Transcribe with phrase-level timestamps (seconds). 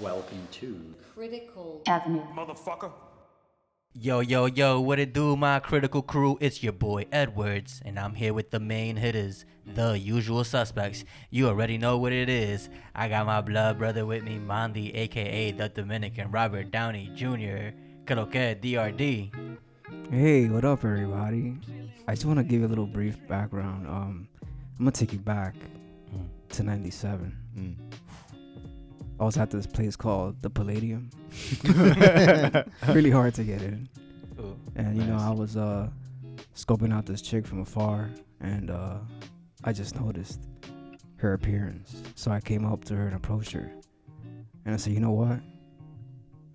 [0.00, 2.22] Welcome to Critical Avenue.
[2.34, 2.92] Motherfucker.
[3.94, 6.36] Yo, yo, yo, what it do, my critical crew?
[6.40, 11.04] It's your boy Edwards, and I'm here with the main hitters, the usual suspects.
[11.30, 12.68] You already know what it is.
[12.94, 17.72] I got my blood brother with me, Mandy, aka the Dominican Robert Downey Jr.
[18.04, 18.26] Creo
[18.60, 19.30] DRD.
[20.10, 21.56] Hey, what up, everybody?
[22.06, 23.86] I just want to give you a little brief background.
[23.86, 24.28] Um,
[24.78, 25.54] I'm gonna take you back
[26.14, 26.28] Mm.
[26.50, 27.36] to '97.
[27.58, 27.74] Mm.
[29.18, 31.10] I was at this place called the Palladium.
[32.94, 33.88] really hard to get in,
[34.38, 34.56] Ooh.
[34.74, 35.88] and you know I was uh
[36.54, 38.10] scoping out this chick from afar,
[38.40, 38.98] and uh
[39.64, 40.40] I just noticed
[41.16, 42.02] her appearance.
[42.14, 43.70] So I came up to her and approached her,
[44.64, 45.40] and I said, "You know what,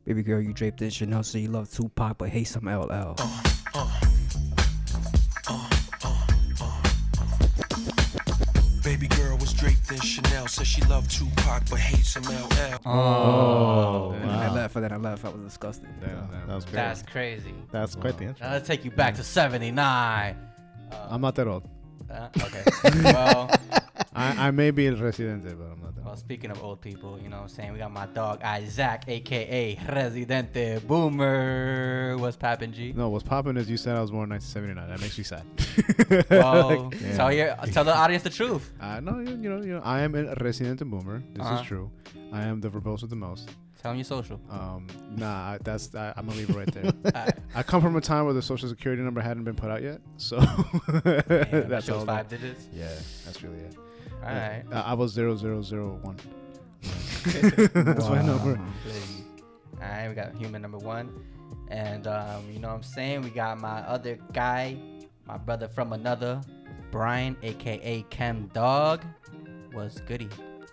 [0.05, 3.15] baby girl, you draped in Chanel, so you love Tupac, but hate some LL."
[10.51, 12.79] Said she loved Tupac but hates some LL.
[12.85, 14.53] Oh, And then I wow.
[14.55, 15.23] left, and then I left.
[15.25, 15.87] I was disgusted.
[16.01, 16.75] Damn, that was crazy.
[16.75, 17.53] that's crazy.
[17.71, 18.45] That's quite the intro.
[18.45, 20.35] Now let's take you back to 79.
[20.91, 21.63] Uh, I'm not that old.
[22.09, 22.63] uh, okay.
[23.05, 23.49] well,
[24.13, 27.17] I, I may be a residente, but I'm not that Well, speaking of old people,
[27.23, 27.71] you know what I'm saying?
[27.71, 32.17] We got my dog Isaac, aka Residente Boomer.
[32.17, 32.91] What's poppin', G?
[32.93, 34.89] No, what's popping is you said I was born in 1979.
[34.89, 35.43] That makes me sad.
[36.29, 37.15] Well, Yeah.
[37.15, 38.73] tell, your, tell the audience the truth.
[38.81, 41.23] Uh, no, you, you know, you know, I am a Residente boomer.
[41.33, 41.61] This Uh-huh.
[41.61, 41.89] is true.
[42.33, 43.49] I am the verbose with the most.
[43.81, 44.39] Tell me your social.
[44.49, 47.33] Um, nah, that's I, I'm gonna leave it right there.
[47.55, 50.01] I come from a time where the social security number hadn't been put out yet,
[50.17, 52.05] so Damn, that's all.
[52.05, 52.67] five digits.
[52.73, 52.89] Yeah,
[53.25, 53.75] that's really it.
[54.23, 54.63] All right.
[54.71, 56.17] Uh, I was zero zero zero one.
[57.73, 58.59] that's my number.
[59.81, 61.25] All right, we got human number one.
[61.69, 63.21] And, um, you know what I'm saying?
[63.21, 64.77] We got my other guy,
[65.25, 66.41] my brother from another,
[66.91, 69.01] Brian, aka Chem Dog.
[69.73, 70.27] Was goody.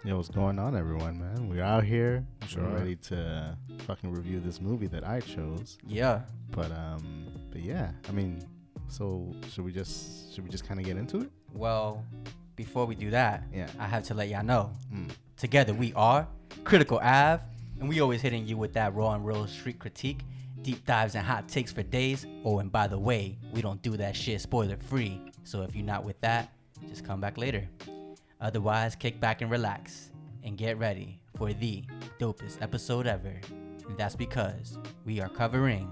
[0.05, 1.49] Yo, what's going on, everyone, man?
[1.49, 2.27] We're out here.
[2.47, 2.65] Sure.
[2.65, 5.79] We're ready to fucking review this movie that I chose.
[5.87, 6.23] Yeah.
[6.51, 8.43] But um, but yeah, I mean,
[8.89, 11.31] so should we just should we just kind of get into it?
[11.53, 12.05] Well,
[12.59, 13.69] before we do that, Yeah.
[13.79, 14.73] I have to let y'all know.
[14.93, 15.09] Mm.
[15.37, 16.27] Together we are
[16.65, 17.41] Critical Ave,
[17.79, 20.21] and we always hitting you with that raw and real street critique,
[20.63, 22.27] deep dives and hot takes for days.
[22.45, 25.21] Oh, and by the way, we don't do that shit spoiler free.
[25.45, 26.53] So if you're not with that,
[26.89, 27.69] just come back later.
[28.41, 30.11] Otherwise, kick back and relax
[30.43, 31.85] and get ready for the
[32.19, 33.41] dopest episode ever.
[33.89, 35.89] And that's because we are covering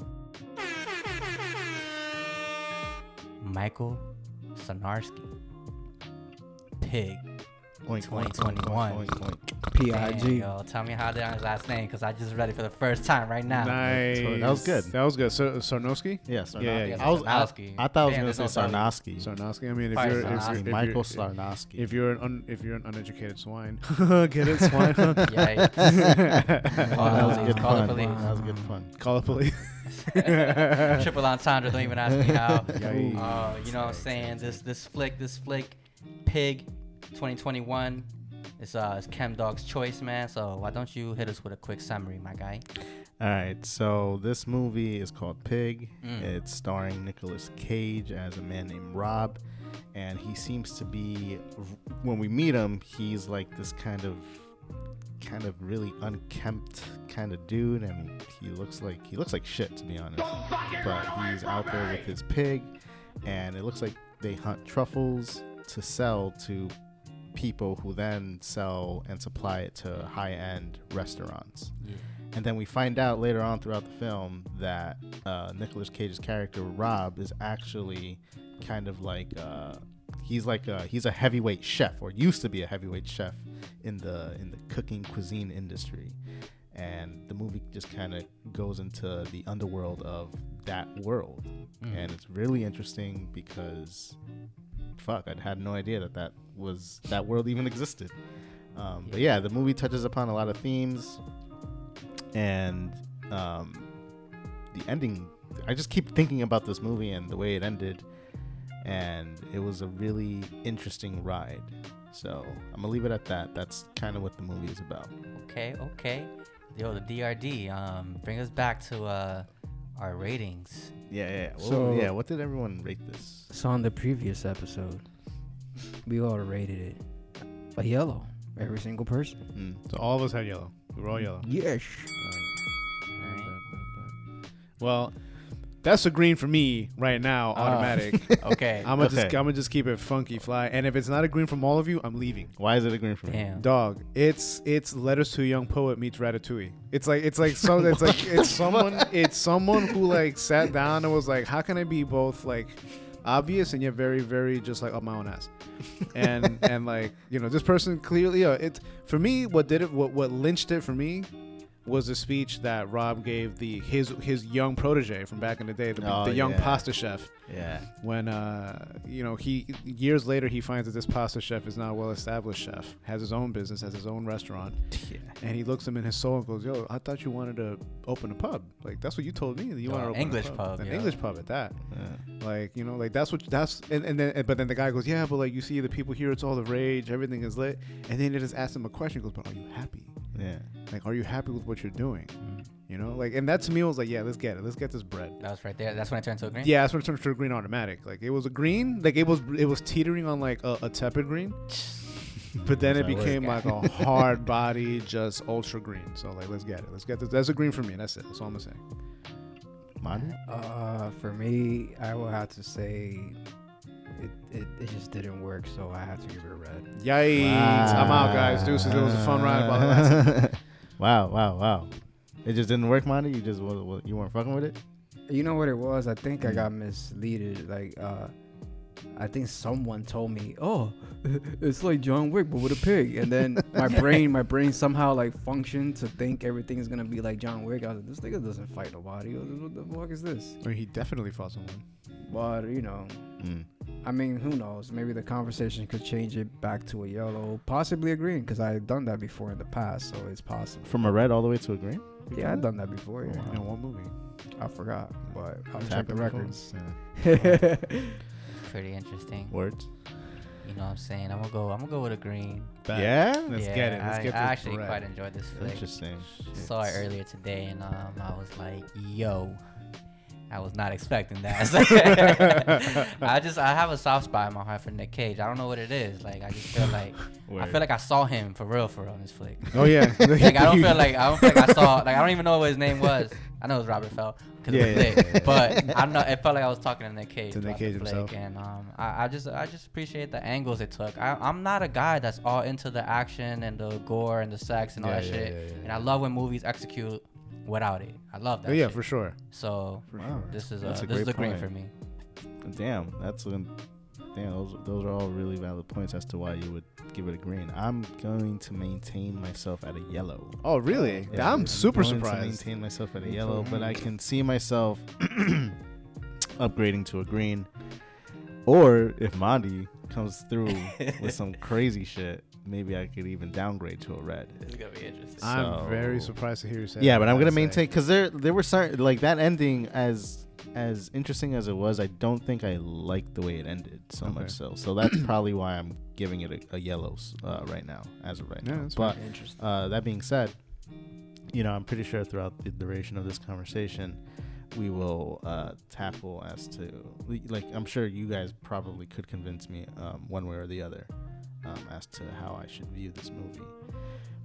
[3.42, 3.96] Michael
[4.66, 5.35] Sonarski,
[6.86, 7.18] Pig,
[7.88, 8.92] Oink, oink, oink, 2021.
[8.94, 9.92] oink, oink, oink.
[9.92, 10.38] Damn, Pig.
[10.38, 12.62] yo, tell me how to pronounce his last name because I just read it for
[12.62, 13.64] the first time right now.
[13.64, 14.18] Nice.
[14.18, 14.84] That was good.
[14.84, 15.30] That was good.
[15.30, 16.18] So, Sarnowski?
[16.26, 16.62] Yeah, Sarnowski.
[16.64, 17.74] Yeah, yeah, I was I, Sarnowski.
[17.78, 18.60] I thought I was gonna say.
[18.60, 19.22] Sarnowski.
[19.22, 19.70] Sarnowski.
[19.70, 20.52] I mean, if Probably you're, if, Sarnowski.
[20.52, 21.74] if, if Michael you're, Sarnowski.
[21.74, 24.94] If you're an un, if you're an uneducated swine, get it, swine.
[24.94, 26.92] Yikes.
[26.92, 27.88] Oh, Call that was police, good call fun.
[27.88, 28.08] police.
[28.08, 28.90] That was good fun.
[28.98, 31.02] Call the police.
[31.04, 32.64] Triple entendre, don't even ask me how.
[32.66, 34.38] Uh, you know what I'm saying?
[34.38, 35.76] This this flick, this flick,
[36.24, 36.66] Pig,
[37.10, 38.04] 2021.
[38.60, 40.28] It's uh, it's Chem Dog's choice, man.
[40.28, 42.60] So why don't you hit us with a quick summary, my guy?
[43.20, 45.88] All right, so this movie is called Pig.
[46.04, 46.22] Mm.
[46.22, 49.38] It's starring Nicolas Cage as a man named Rob,
[49.94, 51.38] and he seems to be
[52.02, 54.16] when we meet him, he's like this kind of
[55.24, 59.76] kind of really unkempt kind of dude and he looks like he looks like shit
[59.76, 60.22] to be honest.
[60.84, 62.62] But he's out there with his pig
[63.24, 66.68] and it looks like they hunt truffles to sell to
[67.36, 71.72] people who then sell and supply it to high-end restaurants.
[71.86, 71.94] Yeah.
[72.32, 76.62] And then we find out later on throughout the film that uh, Nicolas Cage's character
[76.62, 78.18] Rob is actually
[78.66, 79.74] kind of like uh,
[80.22, 83.34] he's like a, he's a heavyweight chef or used to be a heavyweight chef
[83.84, 86.12] in the in the cooking cuisine industry.
[86.74, 90.34] And the movie just kind of goes into the underworld of
[90.66, 91.46] that world,
[91.82, 91.96] Mm.
[91.96, 94.16] and it's really interesting because
[94.98, 98.10] fuck, I had no idea that that was that world even existed.
[98.76, 101.18] Um, But yeah, the movie touches upon a lot of themes,
[102.34, 102.92] and
[103.30, 103.72] um,
[104.74, 105.26] the ending.
[105.66, 108.02] I just keep thinking about this movie and the way it ended,
[108.84, 111.62] and it was a really interesting ride.
[112.12, 112.44] So
[112.74, 113.54] I'm gonna leave it at that.
[113.54, 115.08] That's kind of what the movie is about.
[115.44, 116.26] Okay, okay.
[116.76, 117.70] Yo, the DRD.
[117.70, 119.44] Um, bring us back to uh
[119.98, 120.92] our ratings.
[121.10, 121.52] Yeah, yeah.
[121.58, 122.10] Well, So- yeah.
[122.10, 123.46] What did everyone rate this?
[123.50, 125.00] So on the previous episode,
[126.06, 126.96] we all rated it
[127.76, 128.24] a yellow.
[128.58, 129.38] Every single person.
[129.84, 129.90] Mm.
[129.90, 130.70] So all of us had yellow.
[130.94, 131.42] We were all yellow.
[131.46, 131.82] Yes.
[133.10, 133.42] Alright.
[134.80, 135.12] Well,
[135.82, 137.60] That's a green for me right now, Oh.
[137.60, 138.20] automatic.
[138.46, 138.82] Okay.
[138.86, 140.66] I'm gonna just I'm gonna just keep it funky fly.
[140.68, 142.48] And if it's not a green from all of you, I'm leaving.
[142.56, 143.32] Why is it a green for me?
[143.34, 143.60] Damn.
[143.60, 146.72] Dog, it's it's letters to a young poet meets Ratatouille.
[146.92, 151.04] It's like it's like so it's like it's someone it's someone who like sat down
[151.04, 152.68] and was like, how can I be both like
[153.26, 155.48] obvious and yet very very just like up my own ass,
[156.14, 159.92] and and like you know this person clearly uh, it for me what did it
[159.92, 161.24] what what lynched it for me
[161.86, 165.72] was the speech that Rob gave the his his young protege from back in the
[165.72, 166.60] day the, Oh, the young yeah.
[166.60, 167.80] pasta chef Yeah.
[168.02, 171.90] when uh you know he years later he finds that this pasta chef is now
[171.92, 174.74] a well established chef has his own business has his own restaurant
[175.10, 175.18] Yeah.
[175.42, 177.78] and he looks him in his soul and goes yo i thought you wanted to
[178.08, 180.22] open a pub like that's what you told me that you Oh, wanted to open
[180.22, 180.94] English a pub, pub, an yeah.
[180.94, 182.46] english pub at that Yeah.
[182.48, 185.06] like you know like that's what that's and, and then but then the guy goes
[185.06, 187.78] yeah but like you see the people here it's all the rage everything is lit
[188.10, 190.02] and then they just ask him a question he goes but are you happy
[190.38, 190.58] Yeah.
[190.92, 192.64] like are you happy with what you're doing Mm.
[192.88, 194.90] you know like and that to me was like yeah let's get it let's get
[194.92, 195.94] this bread That was right there.
[195.94, 196.64] That's when it turned to a green.
[196.66, 198.04] yeah, that's when it turned to a green automatic.
[198.06, 200.88] Like it was a green, like it was it was teetering on like a, a
[200.90, 201.52] tepid green,
[202.66, 206.10] but then it That's how it became like a hard body, just ultra green.
[206.14, 206.86] So like, let's get it.
[206.92, 207.28] Let's get this.
[207.28, 207.94] That's a green for me.
[207.96, 208.24] That's it.
[208.26, 208.78] That's all I'm saying.
[210.02, 210.36] Mondi?
[210.48, 213.18] Uh, for me, I will have to say
[214.22, 216.84] it, it, it just didn't work, so I have to give it a red.
[217.02, 217.94] Yikes!
[217.94, 218.62] I'm out, guys.
[218.62, 218.92] Deuces.
[218.94, 219.68] It was a fun ride.
[219.68, 220.50] While
[220.98, 221.88] wow, wow, wow.
[222.44, 223.34] It just didn't work, Mondi?
[223.34, 224.76] You just wa- wa- you weren't fucking with it?
[225.28, 226.06] You know what it was?
[226.06, 227.68] I think I got misleaded.
[227.68, 228.28] Like, uh,
[229.18, 230.92] I think someone told me, "Oh,
[231.60, 235.12] it's like John Wick, but with a pig." And then my brain, my brain somehow
[235.14, 237.82] like functioned to think everything is gonna be like John Wick.
[237.84, 239.34] I was like, "This nigga doesn't fight nobody.
[239.34, 241.82] What the fuck is this?" I mean, he definitely fought someone.
[242.32, 243.06] But you know,
[243.42, 243.64] Mm.
[244.06, 244.92] I mean, who knows?
[244.92, 248.86] Maybe the conversation could change it back to a yellow, possibly a green, because I've
[248.86, 250.86] done that before in the past, so it's possible.
[250.86, 252.00] From a red all the way to a green?
[252.36, 253.24] Yeah, I've done that before.
[253.24, 254.08] Yeah, In one movie.
[254.60, 256.72] I forgot, but I'll check the the records.
[257.24, 257.76] Yeah.
[258.70, 259.50] Pretty interesting.
[259.50, 259.88] Words?
[260.68, 261.32] You know what I'm saying?
[261.32, 261.70] I'm gonna go.
[261.70, 262.62] I'm gonna go with a green.
[262.84, 263.00] Bet.
[263.00, 263.42] Yeah?
[263.48, 264.02] Let's yeah, get it.
[264.02, 264.88] Let's I, get I actually bread.
[264.88, 265.72] quite enjoyed this flick.
[265.72, 266.16] Interesting.
[266.54, 269.56] Saw it earlier today, and um, I was like, "Yo."
[270.50, 273.16] I was not expecting that.
[273.20, 275.40] I just I have a soft spot in my heart for Nick Cage.
[275.40, 276.22] I don't know what it is.
[276.22, 277.14] Like I just feel like
[277.58, 279.58] I feel like I saw him for real for real in this flick.
[279.74, 280.12] Oh yeah.
[280.20, 282.44] like I don't feel like I don't feel like I saw like I don't even
[282.44, 283.30] know what his name was.
[283.60, 285.40] I know it was Robert Feld because Yeah, it yeah, was lit, yeah, yeah.
[285.88, 286.28] but I'm not.
[286.28, 287.52] It felt like I was talking to Nick Cage.
[287.54, 288.32] To Nick the Cage flick, himself.
[288.34, 291.16] and um, I, I just I just appreciate the angles it took.
[291.18, 294.58] I, I'm not a guy that's all into the action and the gore and the
[294.58, 297.22] sex and all Yeah, that yeah, shit, yeah, yeah, and I love when movies execute
[297.66, 298.14] without it.
[298.32, 298.70] I love that.
[298.70, 298.94] Oh, yeah, shit.
[298.94, 299.34] for sure.
[299.50, 300.42] So Wow.
[300.52, 301.86] this is a, That's a this is great a green for me.
[302.76, 303.50] Damn, that's a,
[304.34, 304.50] damn.
[304.50, 307.38] Those those are all really valid points as to why you would give it a
[307.38, 307.72] green.
[307.74, 310.50] I'm going to maintain myself at a yellow.
[310.64, 311.28] Oh really?
[311.32, 312.40] Yeah, I'm super going surprised.
[312.60, 314.98] To maintain myself at a yellow, but I can see myself
[316.58, 317.66] upgrading to a green.
[318.66, 320.74] Or if Mondi comes through
[321.20, 324.48] with some crazy shit, maybe I could even downgrade to a red.
[324.60, 325.38] This is gonna be interesting.
[325.42, 327.00] I'm very surprised to hear you say.
[327.00, 327.06] That.
[327.06, 330.44] Yeah, that, but I'm gonna maintain because there there were certain like that ending as
[330.74, 332.00] as interesting as it was.
[332.00, 334.34] I don't think I liked the way it ended so Okay.
[334.40, 334.72] much so.
[334.74, 338.50] So that's probably why I'm giving it a, a yellows uh, right now as of
[338.50, 338.82] right Yeah, now.
[338.82, 339.60] that's But Interesting.
[339.64, 340.50] uh, that being said,
[341.52, 344.16] you know, I'm pretty sure throughout the duration of this conversation,
[344.76, 346.90] we will uh, tackle as to
[347.48, 351.06] like I'm sure you guys probably could convince me um, one way or the other
[351.64, 353.64] um, as to how I should view this movie.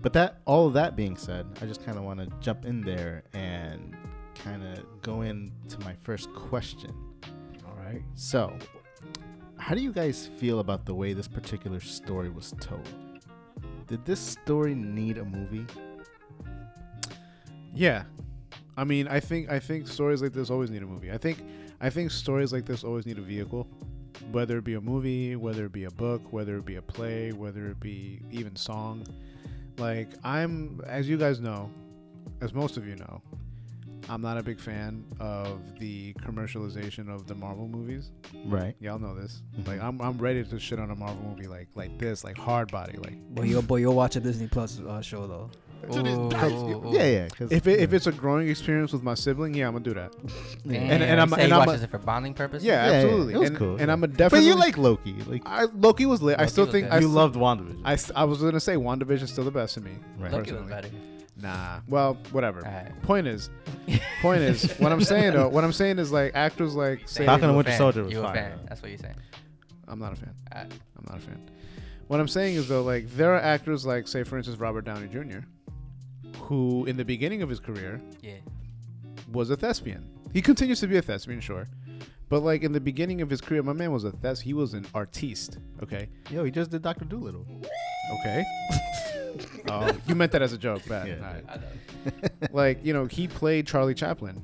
[0.02, 2.82] But that all of that being said, I just kind of want to jump in
[2.82, 3.96] there and
[4.44, 6.94] kind of go into my first question.
[7.68, 8.02] All right.
[8.16, 8.58] So,
[9.58, 12.88] how do you guys feel about the way this particular story was told?
[13.88, 15.68] Did this story need a movie?
[17.74, 18.04] Yeah,
[18.78, 21.12] I mean, I think I think stories like this always need a movie.
[21.12, 21.40] I think
[21.80, 23.68] I think stories like this always need a vehicle,
[24.32, 27.32] whether it be a movie, whether it be a book, whether it be a play,
[27.32, 29.06] whether it be even song.
[29.78, 31.70] Like I'm, as you guys know,
[32.42, 33.22] as most of you know,
[34.10, 38.12] I'm not a big fan of the commercialization of the Marvel movies.
[38.46, 38.76] Right.
[38.80, 39.44] Y'all know this.
[39.60, 39.68] Mhm.
[39.68, 42.72] Like I'm, I'm ready to shit on a Marvel movie like like this, like hard
[42.72, 45.50] body, like But you'll, but you'll watch a Disney Plus uh, show though.
[45.90, 47.28] Yeah, yeah.
[47.30, 49.94] 'cause- if it, if it's a growing experience with my sibling, yeah, I'm gonna do
[49.94, 50.14] that.
[50.66, 52.66] Damn, And- and I'm- you say and he I'm a- watches it for bonding purposes.
[52.66, 53.34] Yeah, Yeah, yeah, absolutely.
[53.34, 53.94] it was and, cool, And yeah.
[53.94, 55.16] I'm a But you like Loki.
[55.28, 56.38] Like I, Loki was lit.
[56.38, 56.94] I Loki still was think good.
[56.94, 57.82] I you still- loved WandaVision.
[58.16, 59.92] I, I was gonna say WandaVision's still the best to me.
[60.20, 60.32] Right.
[60.32, 60.70] Loki was personally.
[60.70, 60.90] better.
[61.42, 61.80] Nah.
[61.88, 62.60] Well, whatever.
[62.66, 63.02] Alright.
[63.02, 63.50] Point is,
[64.22, 67.46] point is, what I'm saying though, what I'm saying is like actors like say, Falcon
[67.46, 67.78] and You a Winter fan.
[67.80, 68.52] Soldier was You a fire, fan.
[68.58, 68.66] though.
[68.70, 69.16] That's what you're saying.
[69.88, 70.34] I'm not a fan.
[70.54, 70.72] Alright.
[70.98, 71.40] I'm not a fan.
[72.08, 75.08] What I'm saying is though, like there are actors like, say for instance, Robert Downey
[75.08, 75.40] Jr.,
[76.42, 78.36] who in the beginning of his career Yeah.
[79.32, 80.08] was a thespian.
[80.34, 81.68] He continues to be a thespian, sure.
[82.30, 84.40] But like in the beginning of his career, my man was a thes.
[84.40, 85.58] He was an artiste.
[85.84, 86.08] Okay.
[86.30, 87.46] Yo, he just did Doctor Dolittle.
[88.20, 88.44] Okay.
[89.68, 91.08] oh, you meant that as a joke, bad.
[91.10, 91.16] Yeah.
[91.28, 92.52] All right.
[92.54, 94.42] Like you know, he played Charlie Chaplin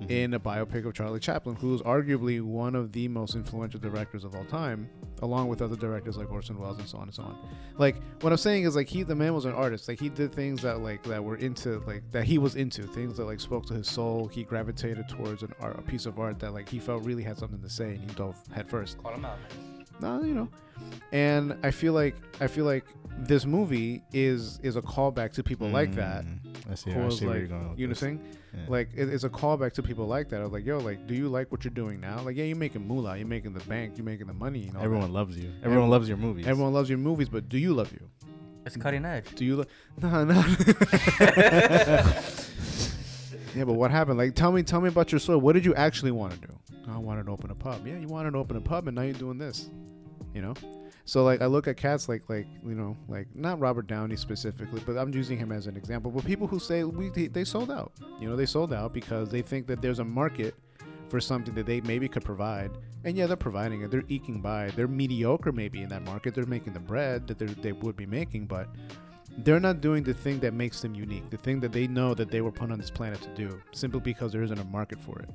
[0.00, 0.10] Mhm.
[0.10, 4.24] in a biopic of Charlie Chaplin, who is arguably one of the most influential directors
[4.24, 4.88] of all time,
[5.22, 7.36] along with other directors like Orson Welles and so on and so on.
[7.78, 9.86] Like what I'm saying is like he the man was an artist.
[9.88, 13.16] Like he did things that like that were into like that he was into, things
[13.18, 14.26] that like spoke to his soul.
[14.26, 17.38] He gravitated towards an art, a piece of art that like he felt really had
[17.38, 18.98] something to say and he dove head first.
[19.02, 19.38] Call him out.
[20.00, 20.48] No, you know.
[21.12, 22.84] And I feel like I feel like
[23.18, 26.24] this movie is is a callback to people like that.
[26.24, 26.90] Mm, I see.
[26.90, 27.74] Who I was see where you're going.
[27.76, 28.00] You know, this.
[28.00, 28.20] saying
[28.52, 28.60] Yeah.
[28.68, 30.40] like it, it's a callback to people like that.
[30.40, 32.20] I was like, yo, like, do you like what you're doing now?
[32.22, 34.58] Like, yeah, you're making moolah, you're making the bank, you're making the money.
[34.60, 35.52] You know, everyone loves you.
[35.62, 36.46] Everyone loves your movies.
[36.46, 38.08] everyone loves your movies, but do you love you?
[38.66, 39.26] It's cutting edge.
[39.36, 39.56] Do you?
[39.56, 39.64] Lo-
[40.02, 40.34] no, no.
[43.54, 44.18] yeah, but what happened?
[44.18, 45.38] Like, tell me, tell me about your story.
[45.38, 46.58] What did you actually want to do?
[46.88, 47.86] I wanted to open a pub.
[47.86, 49.68] Yeah, you wanted to open a pub, and now you're doing this.
[50.34, 50.54] You know.
[51.06, 54.82] So like, I look at cats like like you know like not Robert Downey specifically,
[54.86, 56.10] but I'm using him as an example.
[56.10, 57.92] But people who say we they, sold out.
[58.20, 60.54] You know, they sold out because they think that there's a market
[61.08, 62.70] for something that they maybe could provide.
[63.04, 63.90] And yeah, they're providing it.
[63.90, 64.70] They're eking by.
[64.70, 66.34] They're mediocre maybe in that market.
[66.34, 68.68] They're making the bread that they would be making, but
[69.38, 71.28] they're not doing the thing that makes them unique.
[71.28, 74.00] The thing that they know that they were put on this planet to do, simply
[74.00, 75.28] because there isn't a market for it.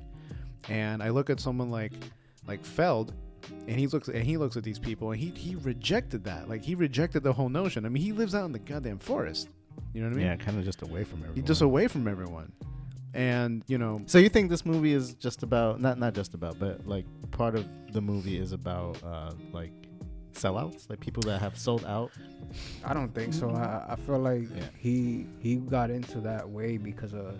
[0.68, 1.92] And I look at someone like
[2.46, 3.14] like Feld,
[3.68, 6.48] and he looks and he looks at these people, and he he rejected that.
[6.48, 7.84] Like he rejected the whole notion.
[7.86, 9.48] I mean, he lives out in the goddamn forest.
[9.94, 10.26] You know what I mean?
[10.26, 11.36] yeah, kind of just away from everyone.
[11.36, 12.52] He's just away from everyone.
[13.14, 16.58] And you know, So you think this movie is just about not not just about,
[16.58, 19.72] but like part of the movie is about uh like
[20.32, 22.12] sellouts, like people that have sold out.
[22.84, 23.50] I don't think so.
[23.50, 24.62] I, I feel like Yeah.
[24.78, 27.34] he he got into that way because of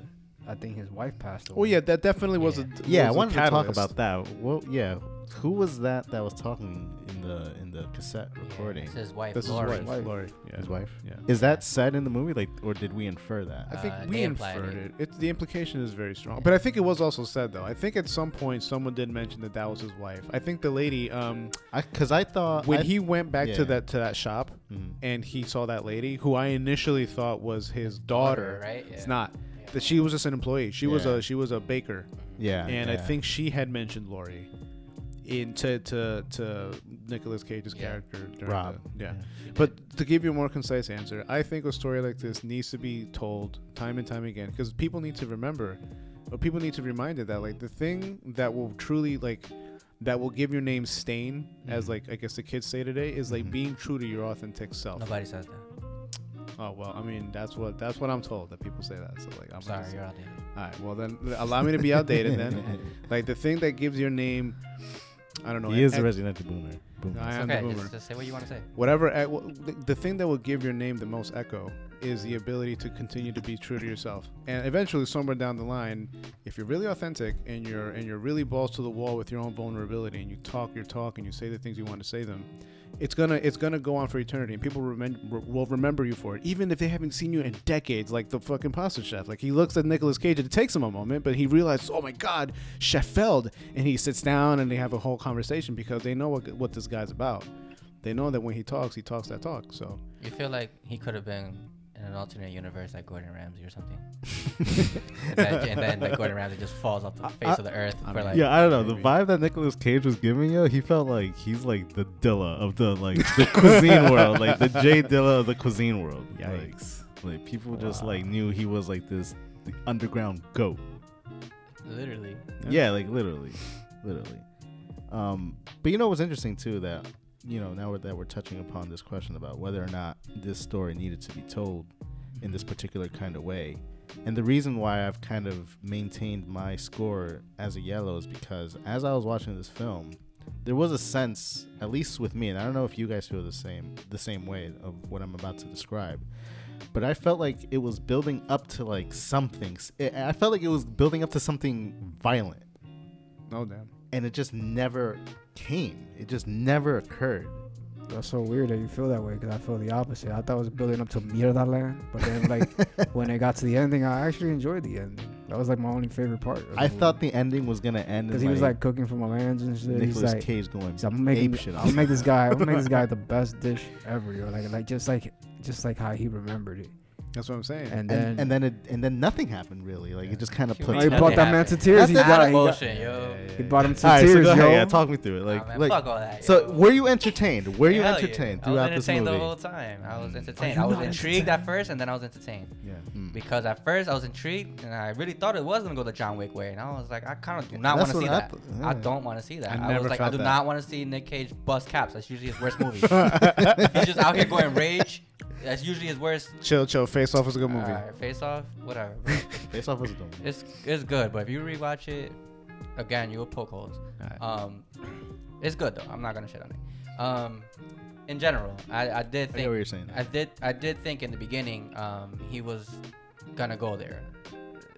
[0.48, 1.58] I think his wife passed away.
[1.60, 2.64] oh yeah, that definitely was Yeah.
[2.64, 4.28] a Yeah, I was a wanted to talk about that.
[4.40, 4.96] Well, yeah,
[5.34, 8.84] who was that that was talking in the in the cassette recording?
[8.84, 9.78] It's his wife, This is Lori.
[9.78, 10.04] wife, Wife.
[10.04, 10.28] Lori.
[10.48, 10.56] Yeah.
[10.56, 10.90] His wife.
[11.06, 11.12] Yeah.
[11.28, 13.68] Is that said in the movie, like, or did we infer that?
[13.70, 14.76] I think Uh, we inferred it.
[14.86, 14.94] it.
[14.98, 17.62] It's the implication is very strong, but I think it was also said though.
[17.64, 20.22] I think at some point someone did mention that that was his wife.
[20.32, 23.54] I think the lady, um, I because I thought when I- he went back yeah.
[23.56, 24.94] to that to that shop Mhm.
[25.02, 28.58] and he saw that lady, who I initially thought was his daughter.
[28.62, 28.84] right?
[28.90, 29.30] It's not.
[29.72, 30.70] That she was just an employee.
[30.72, 31.12] She was Yeah.
[31.16, 32.06] a she was a baker,
[32.38, 33.00] yeah, and I yeah.
[33.06, 34.48] think she had mentioned Lori.
[35.26, 36.72] In to to to
[37.08, 37.82] Nicolas Cage's Yeah.
[37.82, 38.80] character, during Rob.
[38.96, 39.14] the- yeah.
[39.54, 42.70] But to give you a more concise answer, I think a story like this needs
[42.72, 45.78] to be told time and time again because people need to remember,
[46.32, 49.44] or people need to be reminded that like the thing that will truly like
[50.00, 51.88] that will give your name stain, as Mhm.
[51.90, 53.50] like I guess the kids say today, is like Mhm.
[53.52, 54.98] being true to your authentic self.
[55.00, 55.54] Nobody says that.
[56.62, 59.14] Oh well, I mean that's what that's what I'm told that people say that.
[59.22, 60.28] So like I'm I'm sorry, you're outdated.
[60.56, 62.54] All right, well then allow me to be outdated then.
[63.10, 64.54] Like the thing that gives your name,
[65.44, 65.70] I don't know.
[65.70, 66.74] he is a- a residential boomer.
[67.00, 67.18] boomer.
[67.20, 67.74] I It's am the boomer.
[67.82, 68.60] Just, just say what you want to say.
[68.76, 71.72] whatever eh, e- w- the, the thing that will give your name the most echo
[72.02, 74.28] is the ability to continue to be true to yourself.
[74.46, 76.08] And eventually somewhere down the line
[76.44, 79.40] if you're really authentic and you're and you're really balls to the wall with your
[79.40, 82.08] own vulnerability and you talk your talk and you say the things you want to
[82.08, 82.44] say them
[82.98, 86.42] it's gonna it's gonna go on for eternity and people will remember you for it
[86.44, 89.28] even if they haven't seen you in decades like the fucking pasta chef.
[89.28, 91.90] Like he looks at Nicolas Cage and it takes him a moment but he realizes
[91.90, 95.74] oh my god Chef Feld and he sits down and they have a whole conversation
[95.74, 97.44] because they know what, what this guy's about.
[98.02, 99.72] They know that when he talks, he talks that talk.
[99.72, 99.98] So.
[100.22, 101.56] You feel like he could have been
[102.00, 103.98] in an alternate universe like Gordon Ramsay or something.
[105.28, 107.72] and, then, and then like Gordon Ramsay just falls off the face I- of the
[107.72, 108.82] earth I for mean, like yeah, I don't know.
[108.82, 112.56] The vibe that Nicolas Cage was giving you, he felt like he's like the Dilla
[112.58, 116.26] of the like the cuisine world, like the Jay Dilla of the cuisine world.
[116.38, 117.04] Like, yikes.
[117.22, 119.34] like people just like knew he was like this
[119.66, 120.78] the underground goat.
[121.86, 122.36] literally.
[122.68, 123.52] Yeah, like literally,
[124.04, 124.40] literally.
[125.12, 127.04] Um, but you know what's interesting too that
[127.46, 130.94] you know now that we're touching upon this question about whether or not this story
[130.94, 131.86] needed to be told
[132.42, 133.76] in this particular kind of way,
[134.26, 138.76] and the reason why I've kind of maintained my score as a yellow is because
[138.86, 140.12] as I was watching this film,
[140.64, 143.26] there was a sense, at least with me, and I don't know if you guys
[143.26, 146.20] feel the same the same way of what I'm about to describe.
[146.92, 149.76] But I felt like it was building up to like something.
[150.00, 152.62] I felt like it was building up to something violent
[153.50, 153.88] No damn.
[154.12, 155.18] And it just never
[155.54, 156.06] came.
[156.18, 157.48] It just never occurred.
[158.08, 160.30] That's so weird that you feel that way because I feel the opposite.
[160.30, 162.68] I thought it was building up to Mierda Land, but then like
[163.14, 165.36] when it got to the ending, I actually enjoyed the ending.
[165.48, 166.64] That was like my only favorite part.
[166.76, 169.62] I thought the ending was gonna end because he was like cooking for my mans
[169.62, 169.90] and shit.
[169.90, 171.74] He's Nicolas like, Cage going he's like, I'm making, shit.
[171.74, 174.46] I'll make this guy, I'll make this guy the best dish ever, yo.
[174.48, 176.88] Like, like just like, just like how he remembered it.
[177.32, 177.92] That's what I'm saying.
[177.92, 180.14] And then and, and then it and then nothing happened really.
[180.14, 180.32] Like Yeah.
[180.32, 180.96] it just kind of He put.
[180.96, 181.80] oh, he brought that man to happened.
[181.82, 182.08] tears.
[182.08, 183.36] He That's got, Not he, got, bullshit, yo.
[183.56, 184.64] he brought him to All right, so tears, go ahead.
[184.64, 184.70] yo.
[184.72, 185.40] Yeah, talk me through it.
[185.40, 185.90] Nah, Like, man, like.
[185.90, 186.44] fuck all that.
[186.44, 187.78] So were you entertained?
[187.78, 188.18] Were you Hell yeah.
[188.18, 190.02] entertained I was entertained the whole time.
[190.08, 190.80] I was entertained.
[190.80, 192.66] I was intrigued at first, and then I was entertained.
[192.84, 192.94] yeah.
[193.16, 193.32] Mm.
[193.32, 196.10] Because at first I was intrigued, and I really thought it was gonna go the
[196.12, 198.26] John Wick way, and I was like, I kind of do not want to see
[198.26, 198.52] that.
[198.82, 199.70] I don't want to see that.
[199.70, 202.14] I I, never was like, I do not want to see Nick Cage bust caps.
[202.14, 202.98] That's usually his worst movie.
[202.98, 203.08] He's
[204.06, 205.22] just out here going rage.
[205.62, 206.48] That's usually his worst.
[206.62, 207.06] Chill, chill.
[207.06, 207.90] Face Off was a good movie.
[207.90, 209.14] Alright, face off, whatever.
[209.24, 209.34] bro.
[209.70, 210.30] Face off was a dumb.
[210.44, 212.32] it's it's good, but if you rewatch it,
[212.96, 213.98] again, you'll poke holes.
[214.20, 214.40] Alright.
[214.42, 214.82] Um,
[215.62, 216.10] it's good though.
[216.10, 217.20] I'm not gonna shit on it.
[217.20, 217.62] Um,
[218.28, 220.10] in general, I, I did I think get what you're saying.
[220.14, 222.90] I did I did think in the beginning um, he was
[223.56, 224.22] gonna go there.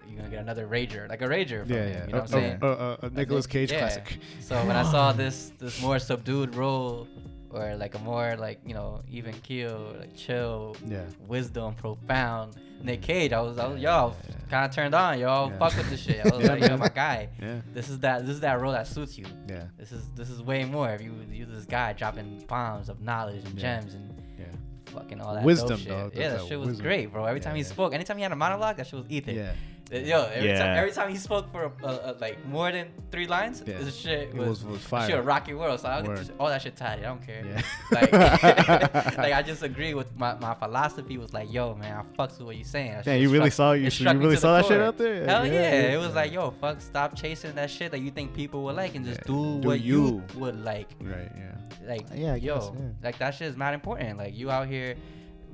[0.07, 1.63] You're gonna get another rager, like a rager.
[1.63, 2.05] From yeah, him, yeah.
[2.05, 2.59] You know what I'm saying?
[2.61, 3.79] uh, uh, uh, Nicolas Cage yeah.
[3.79, 4.19] classic.
[4.39, 7.07] So when I saw this this more subdued role,
[7.53, 11.03] or like a more like you know even keel, like chill, Yeah.
[11.27, 14.35] wisdom, profound Nick Cage, I was I was Yeah, yeah.
[14.49, 15.57] kind of turned on, yo Yeah.
[15.57, 16.25] fuck with this shit.
[16.25, 17.29] I was like, yo, my guy.
[17.41, 17.61] Yeah.
[17.73, 19.25] This is that this is that role that suits you.
[19.47, 19.63] Yeah.
[19.77, 20.89] This is this is way more.
[20.89, 24.45] If you you this guy dropping bombs of knowledge and gems and Yeah.
[24.87, 25.87] fucking all that Wisdom, dope shit.
[25.89, 26.11] dog.
[26.15, 26.85] Yeah, that that shit was wisdom.
[26.85, 27.23] great, bro.
[27.25, 29.31] Every time he spoke, anytime he had a monologue, that shit was ether.
[29.31, 29.53] Yeah.
[29.93, 30.57] Yo, every Yeah.
[30.59, 33.77] time every time he spoke for a, a, a, like more than three lines, Yeah.
[33.77, 35.07] this shit It was, was- was fire.
[35.09, 35.79] Shit, a rocky world.
[35.79, 36.17] So I Word.
[36.17, 37.05] just, all that shit tatted.
[37.05, 37.43] I don't care.
[37.45, 37.61] Yeah.
[37.91, 38.11] Like,
[39.17, 42.47] like I just agree with my, my philosophy was like, yo, man, I fucks with
[42.47, 42.93] what you're saying.
[42.93, 45.25] That Yeah, you really struck- saw you, you really saw the that shit out there.
[45.25, 45.93] Hell yeah, yeah.
[45.93, 48.95] it was like, yo, fuck, stop chasing that shit that you think people would like
[48.95, 49.27] and just Yeah.
[49.27, 50.05] do, Do what you.
[50.05, 50.39] you.
[50.39, 50.89] would like.
[51.01, 51.31] Right.
[51.37, 51.87] Yeah.
[51.87, 52.87] Like, Yeah, yo, guess, yeah.
[53.03, 54.17] like that shit is mad important.
[54.17, 54.95] Like you out here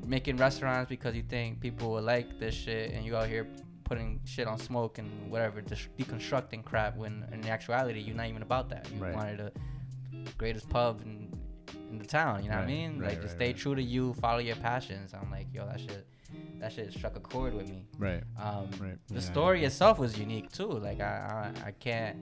[0.06, 3.48] making restaurants because you think people will like this shit, and you out here
[3.90, 6.96] putting shit on smoke and whatever, just deconstructing crap.
[6.96, 8.88] When in actuality, you're not even about that.
[8.94, 9.16] You Right.
[9.16, 9.52] wanted the
[10.38, 11.28] greatest pub in
[11.92, 12.44] in the town.
[12.44, 13.00] You know what I mean?
[13.00, 13.58] right, like just stay right.
[13.58, 15.12] true to you, follow your passions.
[15.16, 16.06] I'm like, yo, that shit,
[16.60, 17.88] that shit struck a chord with me.
[17.98, 18.24] Right.
[18.38, 18.98] Um, Right.
[19.08, 19.20] The Yeah.
[19.22, 20.68] story itself was unique too.
[20.70, 22.16] Like I, I, I can't.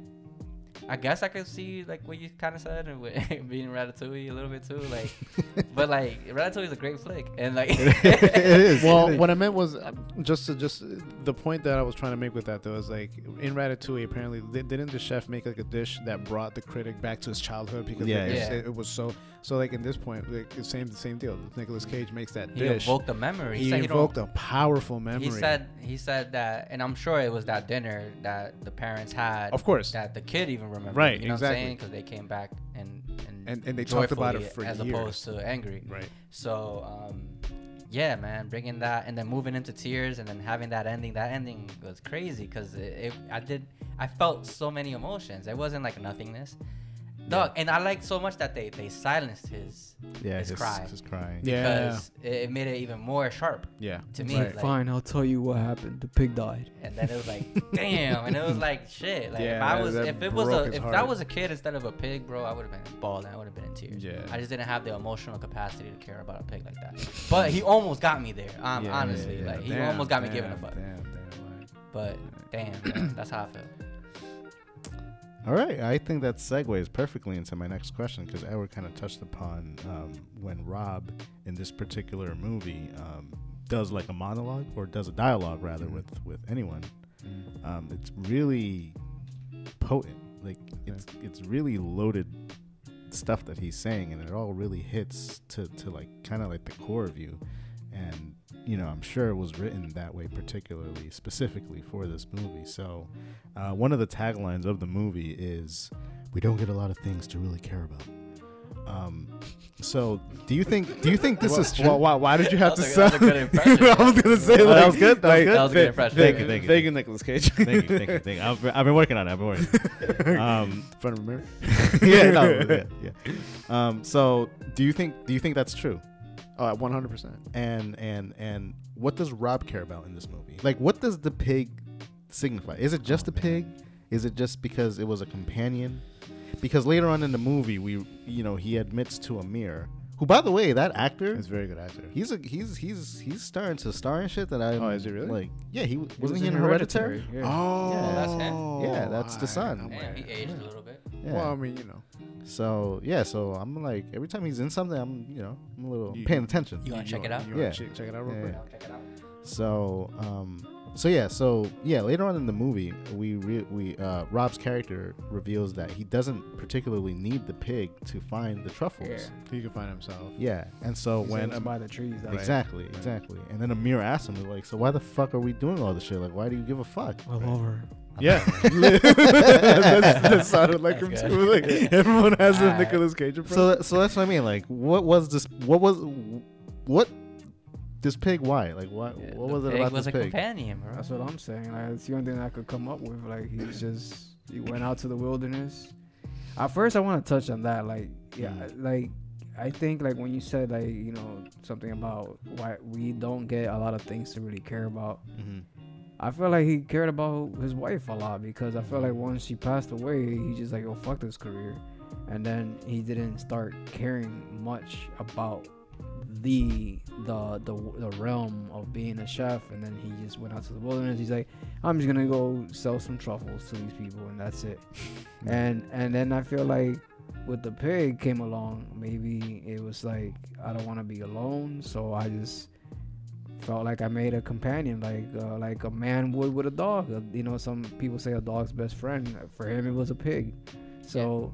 [0.90, 3.14] I guess I could see like what you kind of said and with
[3.50, 4.78] being Ratatouille a little bit too.
[4.90, 5.12] Like,
[5.76, 8.84] but like Ratatouille is a great flick, and like it is.
[8.84, 9.20] Well, it is.
[9.20, 9.78] what I meant was
[10.22, 10.84] just to just
[11.26, 14.04] the point that I was trying to make with that though is like in Ratatouille
[14.06, 17.30] apparently di- didn't the chef make like a dish that brought the critic back to
[17.30, 18.52] his childhood because Yeah, like, yeah.
[18.54, 21.38] It, it was so so like in this point like the same the same deal.
[21.56, 22.62] Nicolas Cage makes that dish.
[22.64, 22.84] he dish.
[22.84, 23.58] evoked a memory.
[23.60, 25.26] he said he don't- a powerful memory.
[25.26, 29.14] He said he said that, and I'm sure it was that dinner that the parents
[29.14, 29.52] had.
[29.54, 29.92] Of course.
[29.92, 30.96] That the kid even remembered.
[30.96, 31.56] Right, You know exactly.
[31.56, 31.76] what I'm saying?
[31.78, 34.80] Because they came back and and And- and they talked about it joyfully for as
[34.80, 34.90] years.
[34.90, 35.82] opposed to angry.
[35.88, 36.10] right.
[36.30, 37.28] So, um,
[37.90, 41.14] yeah, man, bringing that and then moving into tears and then having that ending.
[41.14, 43.66] That ending was crazy because it, it, I did,
[43.98, 45.48] I felt so many emotions.
[45.48, 46.58] It wasn't like nothingness,
[47.30, 47.52] dog.
[47.56, 50.86] And I like so much that they they silenced his yeah, his his, cry.
[50.90, 51.40] his crying.
[51.44, 51.62] Yeah.
[51.88, 54.02] because it, it made it even more sharp Yeah.
[54.14, 54.36] to me.
[54.38, 54.54] Right.
[54.56, 56.02] like- Fine, I'll tell you what happened.
[56.02, 56.70] The pig died.
[56.84, 59.32] and then it was like, damn, and it was like, shit.
[59.32, 60.94] Like if Yeah, I that- was, if it was broke a, his if heart.
[60.94, 63.26] that was a kid instead of a pig, bro, I would have been bawling.
[63.28, 64.04] I would have been in tears.
[64.04, 64.22] Yeah.
[64.32, 66.96] I just didn't have the emotional capacity to care about a pig like that.
[67.30, 68.50] But he almost got me there.
[68.62, 69.52] Um, Yeah, honestly, yeah, yeah.
[69.52, 70.76] like he Damn, almost got me damn, giving a fuck.
[70.76, 72.18] Damn, damn, But
[72.52, 73.64] damn, yeah, that's how I feel.
[75.48, 78.94] All right, I think that segues perfectly into my next question because Edward kind of
[78.96, 81.10] touched upon um, when Rob
[81.46, 83.32] in this particular movie um,
[83.70, 85.92] does like a monologue or does a dialogue rather Mhm.
[85.92, 86.82] with with anyone.
[87.64, 88.94] Um, it's really
[89.80, 90.18] potent.
[90.44, 92.28] Like it's it's really loaded
[93.10, 96.66] stuff that he's saying, and it all really hits to to like kind of like
[96.66, 97.40] the core of you.
[97.94, 98.36] And
[98.68, 102.66] you know, I'm sure it was written that way, particularly specifically for this movie.
[102.66, 103.08] So,
[103.56, 105.90] uh, one of the taglines of the movie is,
[106.34, 108.04] "We don't get a lot of things to really care about."
[108.86, 109.28] Um,
[109.82, 111.86] so, do you think do you think this Wha- is true?
[111.88, 113.84] Why, why, why did you have That to was a- that was a good impression,
[114.00, 115.22] I was gonna say like, that was good?
[115.22, 115.56] That was like, good?
[115.58, 116.18] That was a good impression.
[116.18, 116.92] Ve- Thank you, thank you, thank you.
[116.92, 117.50] Nicolas Cage.
[117.54, 118.44] thank you, thank you, thank you.
[118.44, 119.32] I've, I've been working on it.
[119.32, 119.68] I've been working.
[120.38, 121.44] Um, In front of a mirror.
[122.02, 122.84] yeah, no, yeah,
[123.28, 123.34] yeah.
[123.70, 126.00] Um, so, do you think do you think that's true?
[126.60, 127.36] Oh, one hundred percent.
[127.54, 130.58] And and and what does Rob care about in this movie?
[130.64, 131.70] Like, what does the pig
[132.30, 132.76] signify?
[132.76, 133.66] Is it just Oh, a pig?
[134.10, 136.02] Is it just because it was a companion?
[136.62, 140.42] Because later on in the movie, we you know he admits to Amir, who by
[140.42, 142.04] the way, that actor, is a very good actor.
[142.12, 144.76] he's a he's he's he's starting to star in shit that I.
[144.78, 145.28] Oh, is he really?
[145.28, 147.24] Like, yeah, he wasn't was he in Hereditary?
[147.34, 147.42] Yeah.
[147.46, 148.54] Oh, Yeah, that's him.
[148.54, 149.82] Oh, yeah, that's the son.
[149.82, 151.02] I'm Damn, he like- aged a little bit.
[151.24, 151.34] Yeah.
[151.34, 152.02] Well, I mean, you know,
[152.48, 155.90] So yeah, so I'm like every time he's in something, I'm you know I'm a
[155.90, 156.82] little You- paying attention.
[156.86, 157.48] You wanna check it out?
[157.48, 157.70] You Yeah.
[157.72, 158.72] check, check it out real Yeah, quick.
[158.72, 159.02] Check it out.
[159.44, 164.26] So um, so yeah, so yeah, later on in the movie, we re- we uh,
[164.32, 169.10] Rob's character reveals that he doesn't particularly need the pig to find the truffles.
[169.10, 169.20] Yeah.
[169.52, 170.32] He can find himself.
[170.38, 172.16] Yeah, and so He when said by the trees.
[172.24, 175.54] That's exactly, exactly, and then Amir asks him like, "So why the fuck are we
[175.54, 176.18] doing all this shit?
[176.20, 177.84] Like, why do you give a fuck?" I love her.
[178.20, 181.52] Yeah, that's, that sounded like him That's too.
[181.52, 182.80] Like everyone has a Alright.
[182.80, 183.54] Nicolas Cage approach.
[183.54, 184.44] So so that's what I mean.
[184.44, 185.46] Like, what was this?
[185.66, 185.98] What was
[186.86, 187.08] what
[188.02, 188.42] this pig?
[188.42, 188.74] Why?
[188.74, 190.32] Like, what Yeah, what was it pig about was this a pig?
[190.32, 190.96] companion, bro.
[190.96, 191.72] That's what I'm saying.
[191.72, 193.24] Like it's the only thing I could come up with.
[193.26, 194.16] Like he's just
[194.52, 195.94] he went out to the wilderness.
[196.58, 197.86] At first, I want to touch on that.
[197.86, 198.84] Like yeah, Mm.
[198.84, 199.10] like
[199.60, 203.70] I think like when you said like you know something about why we don't get
[203.70, 205.20] a lot of things to really care about.
[205.40, 205.60] Mm-hmm.
[206.20, 209.46] I feel like he cared about his wife a lot because I feel like once
[209.46, 211.76] she passed away, he just like, oh fuck this career,
[212.28, 215.68] and then he didn't start caring much about
[216.42, 220.64] the the the the realm of being a chef, and then he just went out
[220.64, 221.20] to the wilderness.
[221.20, 221.48] He's like,
[221.84, 224.80] I'm just gonna go sell some truffles to these people, and that's it.
[225.46, 227.00] and and then I feel like
[227.46, 231.82] with the pig came along, maybe it was like I don't want to be alone,
[231.84, 232.70] so I just
[233.60, 237.12] felt like I made a companion, like uh, like a man would with a dog.
[237.12, 239.36] Uh, you know, some people say a dog's best friend.
[239.56, 240.54] For him, it was a pig.
[241.06, 241.54] So,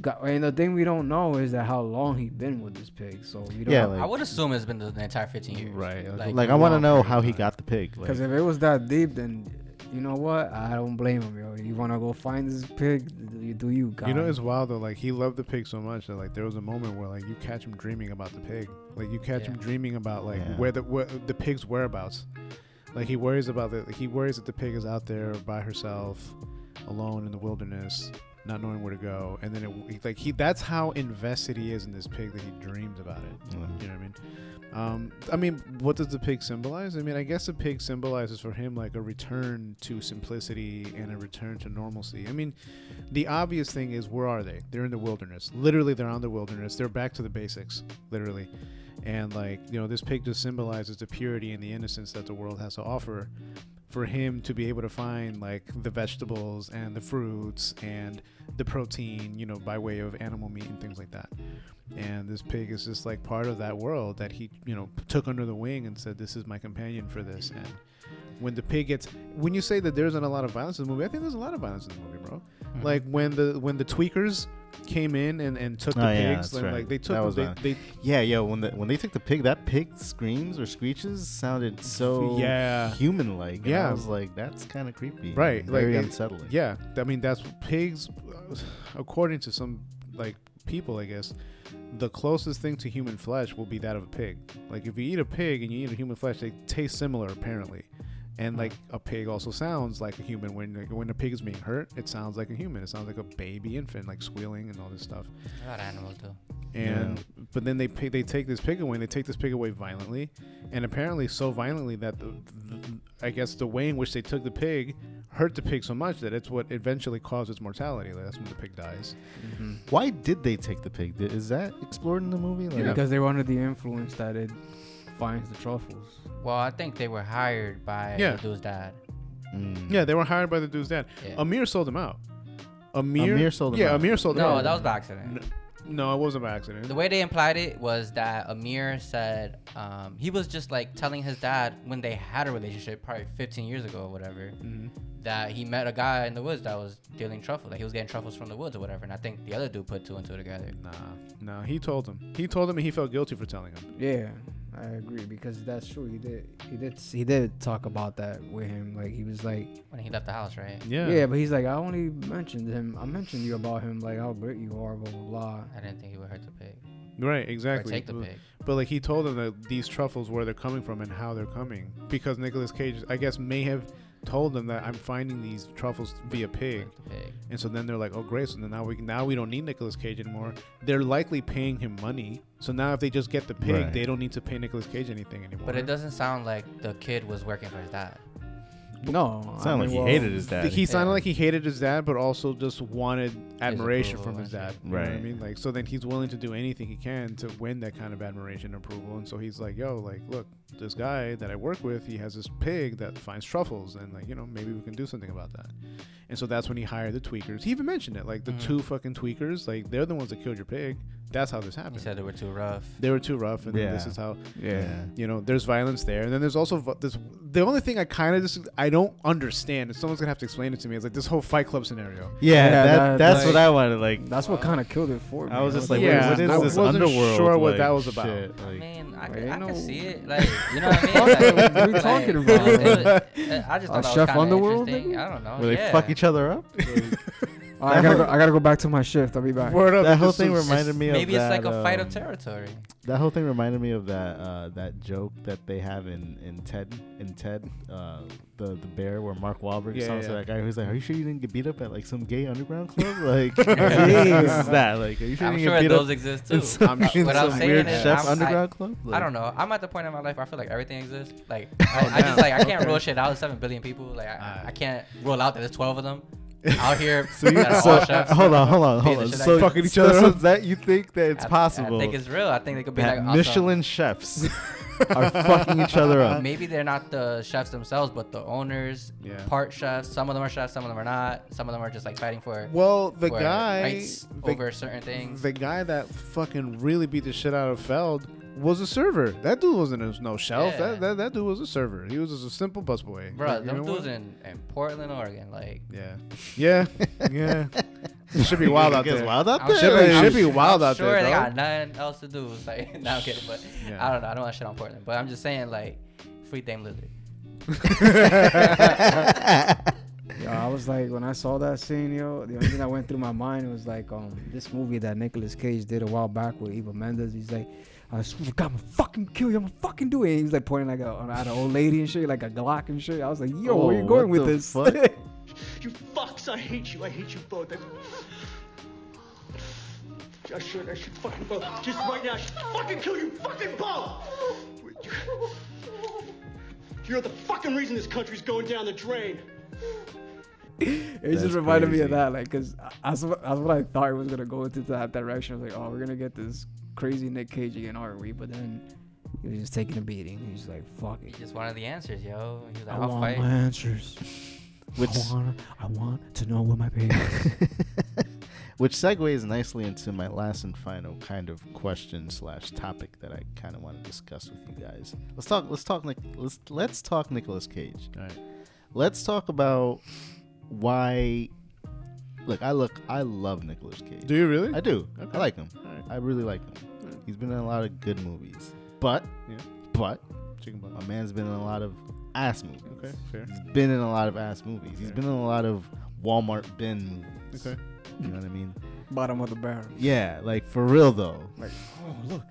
[0.00, 2.90] got, and the thing we don't know is that how long he been with this
[2.90, 3.24] pig.
[3.24, 3.72] So we don't.
[3.72, 5.70] Yeah, like- I would assume it's been the, the entire 15 years.
[5.74, 7.96] Right, Like, Like, I want to know how he got the pig.
[7.96, 9.50] Like, Because if it was that deep, then
[9.92, 10.52] you know what?
[10.52, 11.54] I don't blame him, yo.
[11.62, 13.10] You wanna go find this pig?
[13.40, 14.08] You do you, guy.
[14.08, 14.78] You know, it's wild though.
[14.78, 17.26] Like he loved the pig so much that like there was a moment where like
[17.28, 18.68] you catch him dreaming about the pig.
[18.96, 20.56] Like you catch him dreaming about like Yeah.
[20.56, 22.26] where the where, the pig's whereabouts.
[22.94, 26.34] Like he worries about the he worries that the pig is out there by herself,
[26.88, 28.10] alone in the wilderness,
[28.44, 29.38] not knowing where to go.
[29.42, 32.50] And then it like he that's how invested he is in this pig that he
[32.64, 33.50] dreams about it.
[33.50, 33.82] Mm.
[33.82, 34.14] You know what I mean?
[34.72, 36.96] Um, I mean, what does the pig symbolize?
[36.96, 41.12] I mean, I guess the pig symbolizes for him like a return to simplicity and
[41.12, 42.26] a return to normalcy.
[42.28, 42.54] I mean,
[43.10, 44.60] the obvious thing is where are they?
[44.70, 45.50] They're in the wilderness.
[45.54, 46.76] Literally, they're on the wilderness.
[46.76, 48.48] They're back to the basics, literally.
[49.02, 52.34] And like, you know, this pig just symbolizes the purity and the innocence that the
[52.34, 53.28] world has to offer
[53.90, 58.22] for him to be able to find like the vegetables and the fruits and
[58.56, 61.28] the protein, you know, by way of animal meat and things like that.
[61.96, 65.26] And this pig is just like part of that world that he, you know, took
[65.26, 67.66] under the wing and said, "This is my companion for this." And
[68.38, 70.84] when the pig gets, when you say that there isn't a lot of violence in
[70.84, 72.40] the movie, I think there's a lot of violence in the movie, bro.
[72.76, 72.84] Mhm.
[72.84, 74.46] Like when the when the tweakers
[74.86, 76.72] came in and, and took the Oh, yeah, pigs, and, right.
[76.74, 79.20] like they took That them, they, they Yeah, yo, when the when they took the
[79.20, 82.92] pig, that pig screams or screeches sounded so Yeah.
[82.94, 83.64] human like.
[83.66, 83.88] Yeah.
[83.88, 85.32] I was like, that's kind of creepy.
[85.34, 86.46] Right, like, Very it- unsettling.
[86.50, 88.08] Yeah, I mean that's pigs.
[88.08, 88.54] uh,
[88.96, 89.80] According to some
[90.14, 91.32] like people, I guess,
[91.98, 94.38] the closest thing to human flesh will be that of a pig.
[94.70, 97.28] Like if you eat a pig and you eat a human flesh, they taste similar
[97.28, 97.82] apparently.
[98.40, 98.60] And hmm.
[98.60, 101.58] like a pig also sounds like a human when like, when a pig is being
[101.58, 102.82] hurt, it sounds like a human.
[102.82, 105.26] It sounds like a baby infant, like squealing and all this stuff.
[105.64, 106.28] A lot of animals do.
[106.72, 109.52] And but then they pay, they take this pig away and they take this pig
[109.52, 110.30] away violently,
[110.72, 112.32] and apparently so violently that the,
[112.68, 112.80] the,
[113.22, 114.96] I guess the way in which they took the pig
[115.28, 118.12] hurt the pig so much that it's what eventually caused its mortality.
[118.12, 119.16] Like, that's when the pig dies.
[119.44, 119.74] Mm-hmm.
[119.90, 121.20] Why did they take the pig?
[121.20, 122.68] Is that explored in the movie?
[122.68, 124.50] Like, because they were under the influence that it
[125.20, 126.18] finds the truffles.
[126.42, 128.32] Well, I think they were hired by Yeah.
[128.36, 128.92] the dude's dad.
[129.54, 129.90] mm.
[129.90, 131.06] Yeah, they were hired by the dude's dad.
[131.24, 131.34] Yeah.
[131.38, 132.18] Amir sold them out.
[132.94, 133.96] Amir, Amir sold them yeah, out.
[133.96, 134.64] Amir sold them no, out.
[134.64, 135.34] that was by accident.
[135.34, 135.40] No,
[135.86, 136.88] no, it wasn't by accident.
[136.88, 141.22] The way they implied it was that Amir said um, he was just like telling
[141.22, 144.90] his dad when they had a relationship, probably 15 years ago or whatever, Mhm.
[145.22, 147.70] that he met a guy in the woods that was dealing truffles.
[147.70, 149.04] Like he was getting truffles from the woods or whatever.
[149.04, 150.70] And I think the other dude put two and two together.
[150.82, 150.90] Nah,
[151.40, 151.62] nah.
[151.62, 152.18] He told him.
[152.36, 153.94] He told him, and he felt guilty for telling him.
[153.98, 154.28] Yeah,
[154.78, 156.06] I agree because that's true.
[156.06, 156.46] He did.
[156.70, 156.98] He did.
[156.98, 158.94] He did talk about that with him.
[158.96, 160.80] Like he was like, When he left the house, right?
[160.86, 161.08] Yeah.
[161.08, 162.96] yeah, but he's like, I only mentioned him.
[163.00, 165.60] I mentioned you about him, like how great you are, blah blah blah.
[165.76, 166.74] I didn't think he would hurt the pig.
[167.18, 167.46] Right.
[167.46, 167.92] Or Exactly.
[167.92, 168.36] take the But- pig.
[168.64, 171.46] But like he told them that these truffles where they're coming from and how they're
[171.46, 173.84] coming because Nicolas Cage I guess may have
[174.24, 176.86] told them that I'm finding these truffles via pig.
[177.08, 177.32] Pig.
[177.50, 179.64] And so then they're like, "Oh great, so then now we now we don't need
[179.64, 180.52] Nicolas Cage anymore."
[180.82, 182.42] They're likely paying him money.
[182.60, 183.92] So now if they just get the pig, Right.
[183.92, 185.66] they don't need to pay Nicolas Cage anything anymore.
[185.66, 188.18] But it doesn't sound like the kid was working for his dad.
[189.04, 190.66] No, I Sounded like mean, he well, hated his dad.
[190.72, 191.12] He sounded Yeah.
[191.14, 193.32] like he hated his dad, but also just wanted
[193.62, 194.72] admiration from his dad.
[194.74, 194.84] shit.
[194.84, 195.22] You know what I Right.
[195.22, 195.40] mean?
[195.40, 198.20] Like, so then he's willing to do anything he can to win that kind of
[198.20, 199.16] admiration and approval.
[199.16, 200.46] And so he's like, yo, like, look,
[200.78, 203.96] this guy that I work with, he has this pig that finds truffles.
[203.96, 205.66] And, like, you know, maybe we can do something about that.
[206.30, 207.64] And so that's when he hired the tweakers.
[207.64, 208.24] He even mentioned it.
[208.24, 208.62] Like, the Mhm.
[208.62, 210.96] two fucking tweakers, like, they're the ones that killed your pig.
[211.32, 212.00] that's how this You happened.
[212.00, 212.82] said they were too rough.
[212.98, 213.92] They were too rough, and Yeah.
[213.92, 214.82] this is how Yeah.
[215.14, 215.40] you know.
[215.40, 217.16] There's violence there, and then there's also this.
[217.52, 220.44] The only thing I kind of just I don't understand, and someone's gonna have to
[220.44, 222.30] explain it to me, is like this whole Fight Club scenario.
[222.40, 224.00] Yeah, Yeah, that, that- that's like- what I wanted.
[224.00, 225.52] Like, That's what kind of killed it for me.
[225.52, 227.36] I was just like, Yeah, what is I this wasn't underworld?
[227.36, 228.26] sure what that was about.
[228.26, 228.52] shit?
[228.60, 230.26] I Like, mean, I, Like, could, I can no- see it.
[230.26, 231.14] Like, you know what I mean?
[231.14, 232.66] Like, what are you like, talking it was- about?
[233.36, 235.16] it was- I just Uh, thought that was Chef kinda Underworld, interesting.
[235.16, 235.56] I don't know.
[235.58, 235.92] where they yeah.
[235.92, 236.64] fuck each other up.
[237.80, 238.24] Alright, I gotta go.
[238.26, 239.36] I gotta go back to my shift.
[239.36, 239.72] I'll be back.
[239.72, 242.06] Word up, that whole thing reminded me of Maybe it's like that, a fight of
[242.08, 242.68] um, territory.
[243.04, 246.60] That whole thing reminded me of that uh, that joke that they have in, in
[246.62, 248.20] Ted in Ted uh,
[248.58, 250.34] the the bear where Mark Wahlberg Yeah, sounds yeah.
[250.34, 252.04] like that guy who's like, "Are you sure you didn't get beat up at like
[252.04, 255.20] some gay underground club?" Like, jeez, is that like?
[255.20, 256.60] Are you sure I'm you sure get beat those up exist too.
[256.60, 258.96] some, I'm in What I'm some saying weird is, chef I'm- I- underground club?
[259.10, 259.54] I don't know.
[259.56, 261.32] I'm at the point in my life where I feel like everything exists.
[261.48, 262.86] Like Oh, I, I just like I can't Okay.
[262.90, 263.28] rule shit out.
[263.28, 264.04] There's seven billion people.
[264.06, 264.66] Like I, Alright.
[264.66, 266.20] I can't rule out that there's twelve of them
[266.78, 267.28] out here.
[267.36, 268.00] So you, so,
[268.34, 269.28] hold on, hold on, hold on.
[269.28, 270.40] So Fucking each other so up.
[270.40, 272.48] that you think that it's I- possible I think it's real.
[272.48, 273.36] I think they could be that like awesome.
[273.38, 274.44] Michelin chefs
[275.10, 276.42] are fucking each other up?
[276.42, 279.42] Maybe they're not the chefs themselves, but the owners, Yeah.
[279.46, 280.08] part chefs.
[280.08, 281.44] Some of them are chefs, some of them are not.
[281.50, 285.00] Some of them are just like fighting for, Well, the for guy, the, over certain
[285.00, 285.40] things.
[285.40, 288.26] the guy that fucking really beat the shit out of Feld
[288.58, 289.30] was a server.
[289.42, 290.74] That dude wasn't a, no shelf.
[290.74, 290.90] Yeah.
[290.92, 292.06] That, that that dude was a server.
[292.06, 293.36] He was just a simple busboy.
[293.36, 296.16] Bro, Like, you them dudes in, in Portland, Oregon, like Yeah,
[296.56, 296.86] yeah,
[297.30, 297.66] yeah.
[298.32, 299.24] It should be wild out there.
[299.24, 299.76] wild out there.
[299.78, 301.24] Should be, should be wild I'm out sure there.
[301.24, 302.46] they got nothing else to do.
[302.52, 304.04] It's like, no, I'm kidding, but Yeah.
[304.06, 304.28] I don't know.
[304.28, 305.98] I don't want to shit on Portland, but I'm just saying, like,
[306.48, 307.08] free Dame Lillard.
[310.42, 313.06] Yo, I was like, when I saw that scene, yo, the only thing that went
[313.08, 316.58] through my mind was like, um, this movie that Nicolas Cage did a while back
[316.60, 317.34] with Eva Mendes.
[317.34, 317.66] He's like,
[318.12, 319.56] I swear to God, I'm gonna fucking kill you.
[319.58, 320.30] I'm gonna fucking do it.
[320.30, 322.50] And he was like pointing like a, at an old lady and shit, like a
[322.50, 323.20] Glock and shit.
[323.20, 324.72] I was like, yo, where Oh, you going with this?
[324.72, 324.94] fuck?
[325.82, 327.04] You fucks, I hate you.
[327.04, 327.72] I hate you both.
[327.72, 327.76] I,
[330.54, 331.62] I should, I should fucking both.
[331.82, 334.28] Just right now, I should fucking kill you fucking both.
[337.06, 339.38] You're the fucking reason this country's going down the drain.
[340.86, 344.10] it That's just reminded me of that, like, cause that's what, that's what I thought
[344.10, 345.56] it was gonna go into that direction.
[345.56, 346.66] I was like, oh, we're gonna get this
[346.96, 348.32] crazy Nick Cage again, aren't we?
[348.32, 348.80] But then
[349.42, 350.38] he was just taking a beating.
[350.38, 351.38] He was like, fuck He it.
[351.38, 352.62] just wanted the answers, yo.
[352.74, 353.38] He was I like, I'll want fight.
[353.38, 354.16] my answers.
[354.96, 357.52] Which I want, I want to know where my baby is.
[358.78, 363.42] Which segues nicely into my last and final kind of question slash topic that I
[363.54, 365.14] kind of want to discuss with you guys.
[365.36, 365.66] Let's talk.
[365.68, 366.04] Let's talk.
[366.34, 368.08] Let's let's talk Nicolas Cage.
[368.16, 368.38] All right.
[368.94, 370.00] Let's talk about
[370.70, 371.48] why.
[372.46, 372.92] Look, I look.
[373.08, 374.24] I love Nicolas Cage.
[374.26, 374.72] Do you really?
[374.74, 375.06] I do.
[375.20, 375.30] Okay.
[375.36, 375.68] I like him.
[375.76, 376.04] All right.
[376.08, 377.18] I really like him.
[377.26, 379.56] He's been in a lot of good movies, but Yeah.
[379.92, 380.20] but
[380.60, 381.02] Chicken butt.
[381.02, 381.94] a man's been in a lot of
[382.34, 382.80] ass movies.
[382.98, 383.44] Okay, fair.
[383.44, 384.98] He's been in a lot of ass movies.
[384.98, 385.84] He's been in a lot of
[386.24, 386.98] Walmart bin
[387.50, 387.66] movies.
[387.66, 387.80] Okay.
[388.20, 388.74] You know what I mean?
[389.10, 389.84] Bottom of the barrel.
[389.98, 391.40] Yeah, like for real though.
[391.58, 391.70] Like,
[392.06, 392.42] oh look.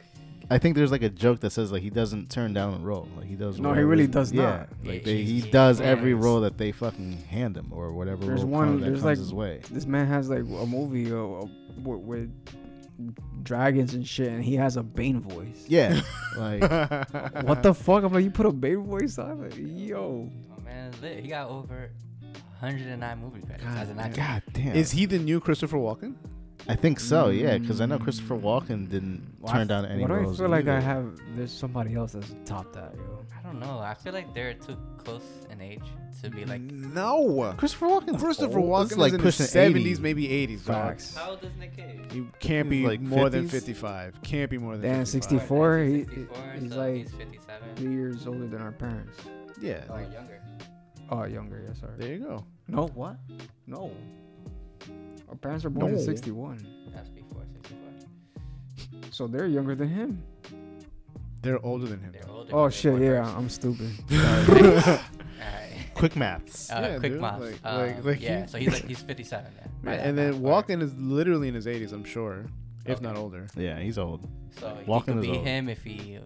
[0.51, 3.07] I think there's like a joke that says like he doesn't turn down a role.
[3.15, 3.59] Like he does.
[3.59, 4.69] No, he really does yeah, not.
[4.83, 8.25] Like Yeah, they, he does yeah, every role that they fucking hand him or whatever
[8.25, 8.67] There's role one.
[8.67, 9.61] comes, that There's comes like his way.
[9.69, 11.45] this man has like a movie uh, uh,
[11.83, 15.65] with, with dragons and shit, and he has a Bane voice.
[15.67, 16.01] Yeah,
[16.37, 16.61] like
[17.43, 18.03] What the fuck?
[18.03, 19.41] I'm like, you put a Bane voice on?
[19.43, 20.29] Like, yo.
[20.51, 21.19] Oh, man, it's lit.
[21.19, 21.91] he got over
[22.59, 24.17] 109 movie credits as an actor.
[24.17, 24.75] God damn.
[24.75, 26.15] Is he the new Christopher Walken?
[26.69, 27.29] I think so.
[27.29, 28.45] Yeah, because I know Christopher hmm.
[28.45, 30.37] Walken didn't Well, I turn f- down any Why do I roles.
[30.37, 30.81] feel like I either.
[30.81, 31.19] have?
[31.35, 33.25] There's somebody else that's topped that, yo.
[33.37, 33.79] I don't know.
[33.79, 35.81] I feel like they're too close in age
[36.21, 36.61] to be like.
[36.61, 37.53] no.
[37.57, 38.19] Christopher Walken.
[38.19, 38.59] Christopher.
[38.59, 40.01] Walken is like in pushing 70s, 80.
[40.01, 40.65] maybe 80s.
[40.65, 40.75] dog.
[40.75, 41.15] Facts.
[41.15, 41.99] How old is Nick Cage?
[42.11, 43.51] He can't be like more than 50s?
[43.51, 44.21] 55.
[44.21, 45.23] Can't be more than Damn, 55.
[45.23, 45.79] 64.
[45.79, 47.75] he- 64, he's so like- he's 57.
[47.77, 49.17] Three years older than our parents.
[49.59, 49.83] Yeah.
[49.89, 50.39] Or like, younger.
[51.09, 51.63] Oh, younger.
[51.67, 51.93] Yeah, sorry.
[51.97, 52.45] there you go.
[52.67, 53.15] No, what?
[53.65, 53.91] No.
[55.29, 55.97] Our parents were born No.
[55.97, 56.67] in 61.
[56.93, 57.77] That's before 64.
[59.11, 60.23] So they're younger than him.
[61.41, 62.11] They're older than him.
[62.11, 62.49] They're older.
[62.53, 63.01] Oh, they're shit.
[63.01, 63.37] Yeah, first.
[63.37, 63.91] I'm stupid.
[64.11, 64.99] Alright.
[65.93, 66.71] Quick maths.
[66.71, 67.39] Uh, Yeah, quick dude, math.
[67.41, 69.51] like- um, like- like yeah, he- so he's like he's 57.
[69.55, 69.67] Yeah.
[69.83, 72.45] Yeah, and then math, Walken is literally in his 80s, I'm sure,
[72.85, 73.03] if Okay.
[73.03, 73.47] not older.
[73.55, 74.27] Yeah, he's old.
[74.59, 75.45] So he Walken could be old.
[75.45, 76.19] him if he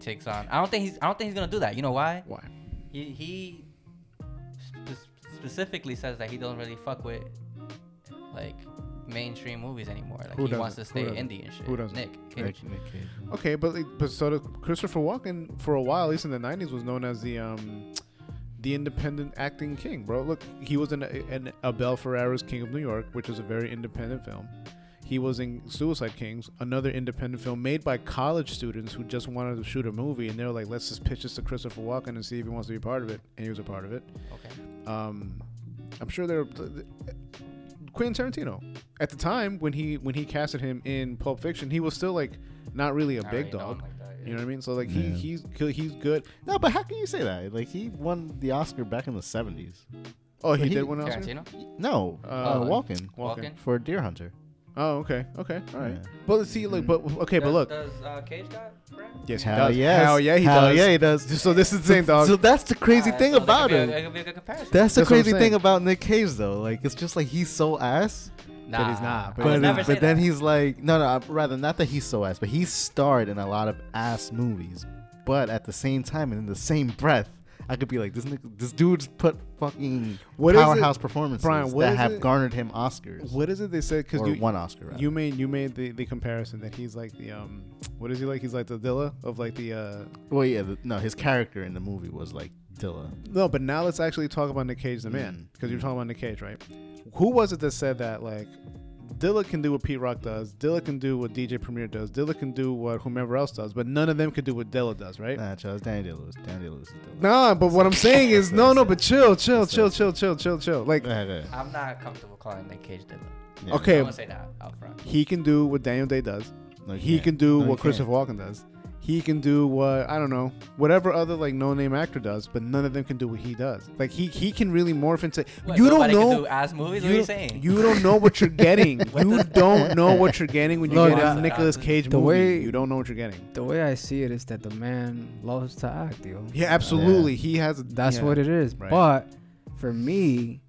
[0.00, 0.46] takes on.
[0.50, 0.98] I don't think he's.
[1.02, 1.74] I don't think he's gonna do that.
[1.76, 2.22] You know why?
[2.26, 2.42] Why?
[2.92, 3.64] He he
[4.58, 4.98] spe-
[5.36, 7.22] specifically says that he doesn't really fuck with
[8.34, 8.56] like
[9.06, 10.18] mainstream movies anymore.
[10.20, 10.96] Like Who he wants to doesn't?
[10.96, 11.28] Who stay doesn't?
[11.30, 11.66] indie and shit.
[11.66, 11.96] Who doesn't?
[11.96, 12.62] Nick Cage.
[12.62, 13.08] Nick, Nick Cage.
[13.32, 16.38] Okay, but like, but so did Christopher Walken for a while, at least in the
[16.38, 17.92] 90s, was known as the um
[18.60, 20.22] the independent acting king, bro.
[20.22, 23.42] Look, he was in, a, in Abel Ferrara's King of New York, which is a
[23.42, 24.48] very independent film.
[25.04, 29.56] He was in Suicide Kings, another independent film made by college students who just wanted
[29.56, 32.08] to shoot a movie, and they were like, "Let's just pitch this to Christopher Walken
[32.08, 33.84] and see if he wants to be part of it." And he was a part
[33.84, 34.02] of it.
[34.32, 34.62] Okay.
[34.86, 35.42] Um,
[36.00, 36.46] I'm sure there.
[37.94, 38.62] Quentin Tarantino.
[39.00, 42.12] At the time when he when he casted him in Pulp Fiction, he was still
[42.12, 42.32] like
[42.74, 43.82] not really a Not big really dog.
[43.82, 44.26] like that, yeah.
[44.26, 44.62] You know what I mean?
[44.62, 45.14] So like he Yeah.
[45.16, 46.26] he's good- he's good.
[46.46, 47.52] No, but how can you say that?
[47.54, 49.86] Like he won the Oscar back in the seventies.
[50.42, 51.10] Oh, he, He- did one else.
[51.14, 51.78] Tarantino?
[51.78, 53.38] No, Uh, uh, Oh, Walken Walken.
[53.38, 53.56] Walken?
[53.58, 54.32] for Deer Hunter.
[54.76, 55.92] Oh, okay, okay, all right.
[55.92, 56.10] Yeah.
[56.26, 59.12] But let's see, like, but okay, but look, Does uh, Cage got brand?
[59.26, 59.76] yes, he Hell does.
[59.76, 60.04] yes.
[60.04, 60.76] Hell yeah, he Hell does.
[60.76, 61.24] yeah, he does.
[61.42, 62.26] So this is the same dog.
[62.26, 63.90] So that's the crazy Alright, thing so that about could be a- him.
[63.90, 64.68] That could be a good comparison.
[64.72, 66.60] That's the That's what I'm crazy thing about Nick Cage, though.
[66.60, 68.32] Like, it's just like he's so ass,
[68.68, 70.22] but he's not, but I would but, never but say then that.
[70.22, 73.46] he's like, no, no, rather not that he's so ass, but he's starred in a
[73.46, 74.84] lot of ass movies.
[75.24, 77.28] But at the same time, and in the same breath,
[77.68, 81.82] I could be like, this nigga, this dude's put fucking What powerhouse performances Brian, what
[81.86, 83.32] that have it- garnered him Oscars.
[83.32, 84.04] what is it they said?
[84.04, 84.86] Because you one Oscar.
[84.86, 84.98] Rather.
[85.00, 87.62] you made you made the, the comparison that he's like the um
[87.98, 88.42] what is he like?
[88.42, 91.74] He's like the Dilla of like the uh well, yeah, the, no, his character in
[91.74, 93.08] the movie was like Dilla.
[93.32, 95.52] no, but now let's actually talk about Nick Cage the man Mm.
[95.52, 96.60] because you're talking about Nick Cage, right?
[97.14, 98.48] Who was it that said that like
[99.18, 102.36] Dilla can do what Pete Rock does, Dilla can do what DJ Premier does, Dilla
[102.38, 105.18] can do what whomever else does, but none of them could do what Dilla does,
[105.20, 105.38] right?
[105.38, 106.34] Nah, Charles, Danny Day-Lewis.
[106.46, 107.20] Danny Day-Lewis is Dilla.
[107.22, 110.58] Nah, but what I'm saying is no, no, but chill, chill, chill, chill, chill, chill,
[110.58, 110.84] chill.
[110.84, 111.48] Like Go ahead, go ahead.
[111.52, 113.18] I'm not comfortable calling Nick Cage Dilla.
[113.66, 113.74] Yeah.
[113.74, 113.98] Okay.
[113.98, 115.00] I want to say that out front.
[115.00, 116.52] he can do what Daniel Day does.
[116.86, 117.24] No, you he can't.
[117.24, 118.64] can do No, you what Christopher Walken does.
[119.04, 122.62] He can do what I don't know, whatever other like no name actor does, but
[122.62, 123.90] none of them can do what he does.
[123.98, 125.44] Like he he can really morph into.
[125.66, 126.38] What, you don't nobody can know.
[126.38, 127.02] do ass movies.
[127.04, 127.60] you, what are you don't- saying?
[127.62, 129.00] you don't know what you're getting.
[129.12, 131.76] What you the- don't know what you're getting when you Look, get uh, a Nicolas
[131.76, 132.26] Cage the movie.
[132.26, 133.46] way- you don't know what you're getting.
[133.52, 136.42] The way I see it is that the man loves to act, yo.
[136.54, 137.36] Yeah, absolutely.
[137.36, 137.84] He has.
[137.84, 138.22] That's yeah.
[138.24, 138.74] what it is.
[138.74, 138.90] Right.
[138.90, 139.28] But
[139.76, 140.62] for me,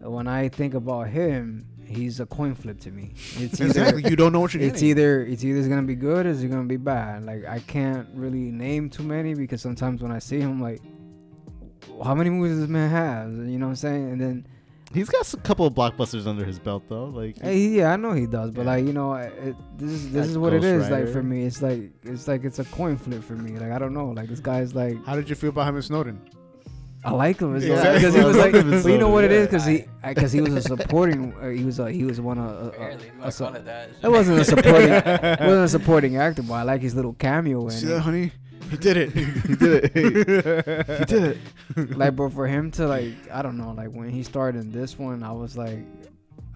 [0.00, 3.12] when I think about him, he's a coin flip to me.
[3.36, 4.10] It's either Exactly.
[4.10, 4.88] You don't know what you're it's getting.
[4.90, 7.24] either it's either gonna be good or it's gonna be bad.
[7.24, 10.80] Like I can't really name too many because sometimes when I see him, like,
[12.04, 13.30] how many movies does this man have?
[13.32, 14.10] You know what I'm saying?
[14.12, 14.46] And then,
[14.94, 17.04] He's got a couple of blockbusters under his belt, though.
[17.06, 18.72] Like, eh, hey, yeah, I know he does, but Yeah.
[18.72, 20.90] like you know, it, this is this Like is what it Ghost is.
[20.90, 23.58] Like for me, it's like it's like it's a coin flip for me.
[23.58, 24.08] Like I don't know.
[24.10, 26.20] Like this guy's like How did you feel about him and Snowden?
[27.08, 27.98] I like him as well Exactly.
[28.00, 29.36] because he was like, I love him as but you know what it yeah.
[29.38, 31.34] is because he because he was a supporting.
[31.40, 32.68] Uh, he was a, he was one of.
[32.74, 32.94] Uh, Barely.
[32.94, 33.90] uh, You a su- that?
[34.02, 34.90] it wasn't a supporting.
[34.92, 37.90] it wasn't a supporting actor, but I like his little cameo in See it.
[37.90, 38.32] that, honey?
[38.70, 39.10] He did it.
[39.14, 39.92] he did it.
[40.98, 41.38] he did
[41.76, 41.96] it.
[41.96, 44.98] like but for him to like i don't know like when he started in this
[44.98, 45.78] one i was like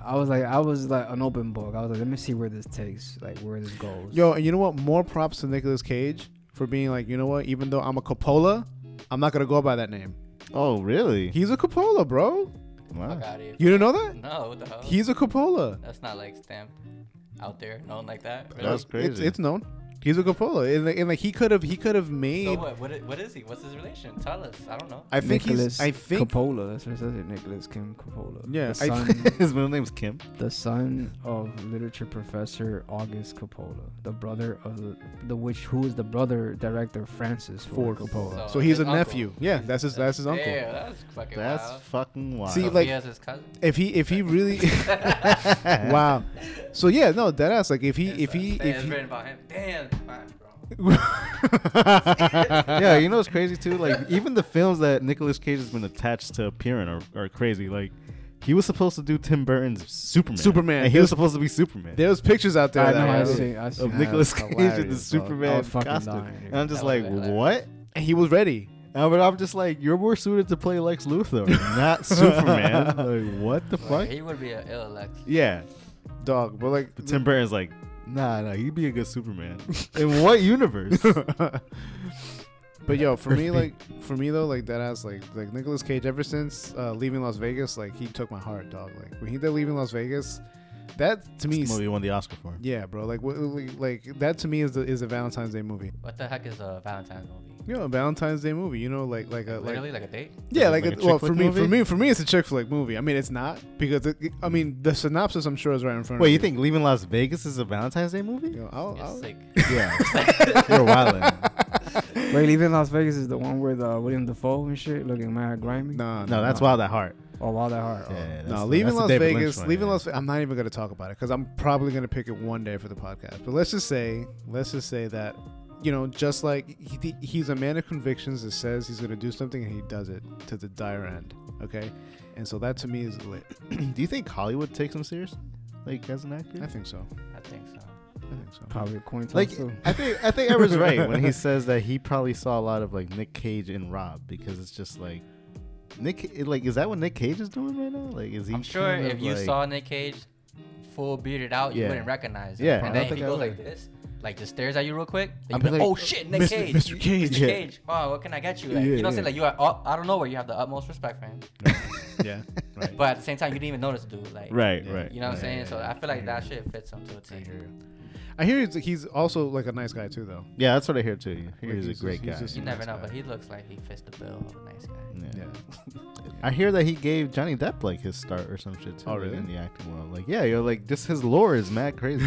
[0.05, 2.35] i was like i was like an open book i was like let me see
[2.35, 4.77] where this takes like where this goes Yo, and you know what?
[4.79, 7.47] More props to Nicolas Cage for being like, you know what?
[7.47, 8.67] Even though I'm a Coppola,
[9.11, 10.15] I'm not gonna go by that name.
[10.55, 11.31] Oh, really?
[11.31, 12.51] He's a Coppola, bro.
[12.95, 13.09] Wow.
[13.09, 13.57] Fuck out of here.
[13.59, 14.17] You didn't know that?
[14.17, 14.83] No, what the hell?
[14.83, 15.81] He's a Coppola.
[15.83, 16.73] That's not like stamped
[17.41, 18.53] out there, known like that.
[18.55, 18.69] Really?
[18.69, 19.27] That's It's, crazy.
[19.27, 19.65] it's known.
[20.03, 22.45] He's a Coppola, and like, and like he could have he could have made.
[22.47, 22.59] So made.
[22.61, 22.79] what?
[22.79, 23.41] What is, what is he?
[23.43, 24.19] What's his relation?
[24.21, 24.55] Tell us.
[24.69, 25.03] I don't know.
[25.13, 25.81] I think Nicholas he's.
[25.81, 26.29] I think.
[26.31, 29.07] Coppola that's what it says here Nicholas Kim Coppola Yeah, son,
[29.39, 30.19] His middle name's Kim.
[30.39, 34.97] the son of literature professor August Coppola the brother of the,
[35.29, 38.97] the which who is the brother director Francis Ford Ford Coppola So he's a uncle.
[38.97, 39.33] nephew.
[39.39, 39.95] Yeah, that's his.
[39.95, 40.45] That's his uncle.
[40.47, 41.59] Yeah, that's fucking wild.
[41.59, 41.83] That's wild.
[41.83, 42.51] fucking wild.
[42.53, 43.45] See, So like- he has his cousin.
[43.61, 44.59] If he if he really.
[45.65, 46.25] wow.
[46.73, 48.91] So yeah, no, that ass like if he if he Damn, if it's he.
[48.91, 49.39] written about him.
[49.49, 50.33] Damn, fine,
[50.79, 50.97] bro.
[51.75, 53.77] yeah, you know what's crazy too?
[53.79, 57.69] Like even the films that Nicolas Cage has been attached to appearing are, are crazy.
[57.69, 57.93] Like
[58.43, 60.37] he was supposed to do Tim Burton's Superman.
[60.39, 60.85] Superman.
[60.85, 61.95] And he was supposed to be Superman.
[61.97, 63.99] There's pictures out there I that know I have- see I see of that.
[63.99, 66.13] Nicolas That's Cage in the hilarious, Superman costume.
[66.25, 67.31] dying, And I'm just like, hilarious.
[67.31, 67.67] what?
[67.95, 68.69] and he was ready.
[68.95, 72.87] Uh, but I'm just like, you're more suited to play Lex Luthor, not Superman.
[72.97, 74.09] Like, what the Like, fuck?
[74.09, 75.11] he would be an ill Lex.
[75.27, 75.63] Yeah.
[76.25, 77.71] Dog, but like But Tim Burton's like,
[78.13, 79.59] nah, nah, he'd be a good Superman.
[79.97, 81.05] In what universe?
[82.85, 86.05] But yo, for me, like for me though, like that ass, like like Nicolas Cage.
[86.05, 88.91] Ever since uh, leaving Las Vegas, like he took my heart, dog.
[88.97, 90.41] Like when he did leaving Las Vegas,
[90.97, 92.57] that to me, the is, movie won the Oscar for.
[92.61, 93.05] yeah, bro.
[93.05, 95.93] Like wh- like like, that to me is the is a Valentine's Day movie.
[96.01, 97.52] What the heck is a Valentine's movie?
[97.67, 98.81] You know, a Valentine's Day movie.
[98.81, 100.33] You know, like like a like Literally like a date?
[100.51, 101.69] yeah, Like like, a a, well chick for flick me for movie?
[101.79, 102.97] me for me it's a chick flick movie.
[102.99, 106.03] I mean, it's not because it, I mean the synopsis I'm sure is right in
[106.03, 108.51] front of Wait, of you think Leaving Las Vegas is a Valentine's Day movie?
[108.51, 109.37] Yo, I'll, It's I'll, sick.
[109.71, 109.97] Yeah.
[110.69, 111.49] You're wildin'.
[112.35, 115.61] wait leaving Las Vegas is the one with uh, William Defoe and shit looking mad
[115.61, 116.67] grimy nah, No, that's no.
[116.67, 117.17] Wild at Heart.
[117.41, 118.13] oh wow that hard oh.
[118.13, 119.57] Yeah, that's No, the- leaving that's the Las David Lynch Vegas.
[119.59, 119.93] one, leaving yeah.
[119.93, 120.05] Las.
[120.05, 120.19] Vegas.
[120.19, 122.77] I'm not even gonna talk about it because I'm probably gonna pick it one day
[122.77, 123.45] for the podcast.
[123.45, 125.37] But let's just say, let's just say that,
[125.83, 129.33] you know, just like he, he's a man of convictions that says he's gonna do
[129.33, 131.35] something and he does it to the dire end.
[131.63, 131.91] Okay,
[132.37, 133.45] and so that to me is lit.
[133.71, 135.37] Do you think Hollywood takes him serious,
[135.87, 136.63] like as an actor?
[136.63, 137.07] I think so.
[137.37, 137.79] I think so.
[138.17, 138.61] I think so.
[138.69, 139.73] probably a coin toss Like too.
[139.85, 142.83] I think I think Ever's right when he says that he probably saw a lot
[142.83, 145.23] of like Nick Cage and Rob because it's just like
[145.99, 148.17] Nick, like, is that what Nick Cage is doing right now?
[148.17, 148.55] Like, is he?
[148.55, 150.17] I'm sure if of, you like- saw Nick Cage
[150.95, 152.67] full bearded out, you wouldn't recognize him.
[152.67, 153.89] Yeah, and don't then if he goes like this,
[154.23, 155.95] like just stares at you real quick, I'd and be you be like, like, "Oh
[155.95, 156.49] shit, Nick Mr.
[156.51, 157.01] Cage, Mr.
[157.01, 157.41] Cage." Mr.
[157.41, 157.47] Yeah.
[157.49, 157.81] Cage.
[157.89, 159.25] Oh, what can I get you?" Like, Yeah, you know what I'm saying?
[159.27, 161.41] Like you are, oh, I don't know where you have the utmost respect for him,
[162.25, 162.43] Yeah.
[162.77, 162.97] Right.
[162.97, 164.33] but at the same time, you didn't even notice the dude.
[164.33, 164.93] Like, Right, Yeah.
[164.93, 165.13] right.
[165.13, 165.65] You know what I'm right.
[165.65, 165.67] saying?
[165.67, 167.45] So I feel like that shit fits him to a T.
[168.39, 168.63] I hear you.
[168.63, 170.45] I hear he's, he's also like a nice guy too, though.
[170.57, 171.35] Yeah, that's what I hear too.
[171.35, 172.41] He- Like, He's, he's a just- great he's guy.
[172.41, 173.03] just You never nice know, guy.
[173.03, 174.95] but he looks like he fits the bill of a nice guy.
[175.15, 175.45] Yeah.
[175.45, 176.01] Yeah.
[176.43, 179.05] I hear that he gave Johnny Depp like his start or some shit too.
[179.07, 179.37] Oh, like, really?
[179.37, 182.27] In the acting world, like yeah, you're like just his lore is mad crazy.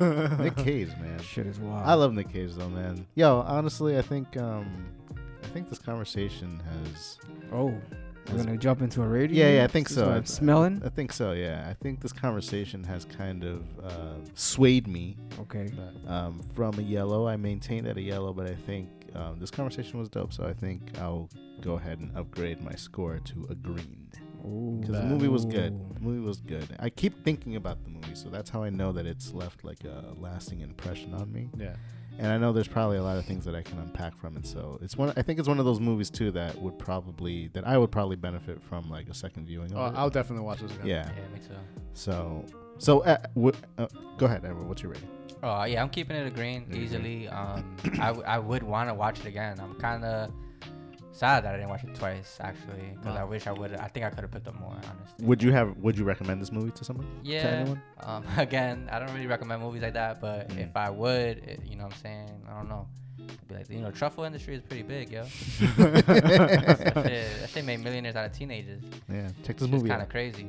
[0.40, 1.20] Nick Cage, man.
[1.22, 1.86] Shit is wild.
[1.86, 3.06] I love Nick Cage though, man.
[3.14, 4.86] Yo, honestly, I think um,
[5.42, 6.60] I think this conversation
[6.92, 7.18] has.
[7.52, 7.74] Oh,
[8.30, 9.44] we're gonna jump into a radio.
[9.46, 10.02] Yeah, yeah, I think so.
[10.02, 10.82] Start I- smelling.
[10.84, 11.32] I think so.
[11.32, 15.72] Yeah, I think this conversation has kind of uh, swayed me Okay.
[16.06, 17.26] um, from a yellow.
[17.26, 20.32] I maintained at a yellow, but I think um, this conversation was dope.
[20.32, 21.28] So I think I'll
[21.60, 24.06] go ahead and upgrade my score to a green.
[24.42, 25.78] Because the movie was good.
[25.96, 26.66] The movie was good.
[26.78, 29.84] I keep thinking about the movie, so that's how I know that it's left like
[29.84, 31.50] a lasting impression on me.
[31.58, 31.74] Yeah.
[32.20, 34.46] And I know there's probably a lot of things that I can unpack from it.
[34.46, 35.12] So it's one.
[35.16, 38.16] I think it's one of those movies too that would probably that I would probably
[38.16, 39.72] benefit from like a second viewing.
[39.74, 40.86] Oh, I'll definitely watch this again.
[40.86, 41.06] yeah.
[41.16, 41.54] Yeah, me too.
[41.94, 42.44] So
[42.78, 43.86] so uh, w- uh,
[44.18, 44.68] go ahead, Edward.
[44.68, 45.08] What's your rating?
[45.42, 47.26] Oh yeah, I'm keeping it a green easily.
[47.28, 49.58] Um, I, w- I would want to watch it again.
[49.58, 50.30] I'm kind of
[51.20, 53.74] sad that I didn't watch it twice actually, because I wish I would.
[53.74, 55.26] I think I could have picked up more honestly.
[55.28, 55.76] Would you have?
[55.78, 57.06] Would you recommend this movie to someone?
[57.06, 57.42] To Yeah.
[57.60, 57.82] anyone?
[58.00, 60.58] Um, again, I don't really recommend movies like that, but Mm.
[60.68, 62.30] if I would, it, you know what I'm saying?
[62.50, 62.88] I don't know.
[63.20, 65.22] I'd be like, you know, truffle industry is pretty big, yo.
[65.76, 68.82] that, shit, that shit made millionaires out of teenagers.
[69.08, 69.28] Yeah.
[69.44, 69.88] Check this movie.
[69.88, 70.46] kind of crazy.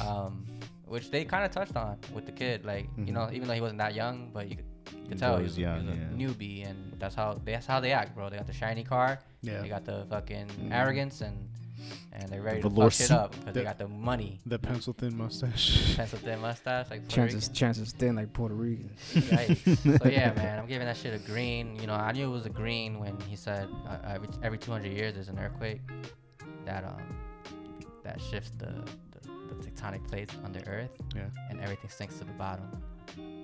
[0.00, 0.46] Um,
[0.86, 3.12] which they kind of touched on with the kid, like you Mhm.
[3.12, 5.50] know, even though he wasn't that young, but you could, you can tell he was
[5.52, 6.26] was, he young, was a yeah.
[6.28, 8.28] newbie, and that's how that's how they act, bro.
[8.30, 9.60] They got the shiny car, Yeah.
[9.62, 10.72] they got the fucking Mhm.
[10.72, 11.48] arrogance, and
[12.12, 13.16] and they're ready to velour fuck shit suit.
[13.16, 15.94] up because they got the money, The pencil thin mustache.
[15.96, 17.54] pencil thin mustache, like Puerto Chances Rican.
[17.54, 18.90] chances thin like Puerto Rican.
[19.12, 20.00] Yikes.
[20.02, 21.76] so yeah, man, I'm giving that shit a green.
[21.76, 24.90] You know, I knew it was a green when he said uh, every every 200
[24.90, 25.80] years there's an earthquake
[26.64, 27.02] that um
[28.02, 28.66] that shifts the,
[29.12, 31.24] the the tectonic plates under Earth, Yeah.
[31.50, 32.66] and everything sinks to the bottom.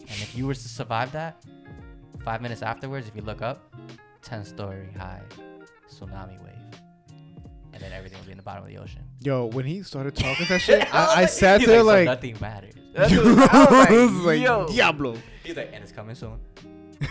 [0.09, 1.43] And if you were to survive that,
[2.25, 3.75] five minutes afterwards, if you look up,
[4.23, 5.21] 10 story high
[5.91, 6.53] tsunami wave,
[7.73, 9.03] and then everything will be in the bottom of the ocean.
[9.21, 12.37] Yo, when he started talking that shit, I, I sat He's there "So like, nothing
[12.41, 12.75] matters.
[12.97, 14.67] I was like, like, yo.
[14.69, 15.17] Diablo.
[15.43, 16.39] He's like, and it's coming soon.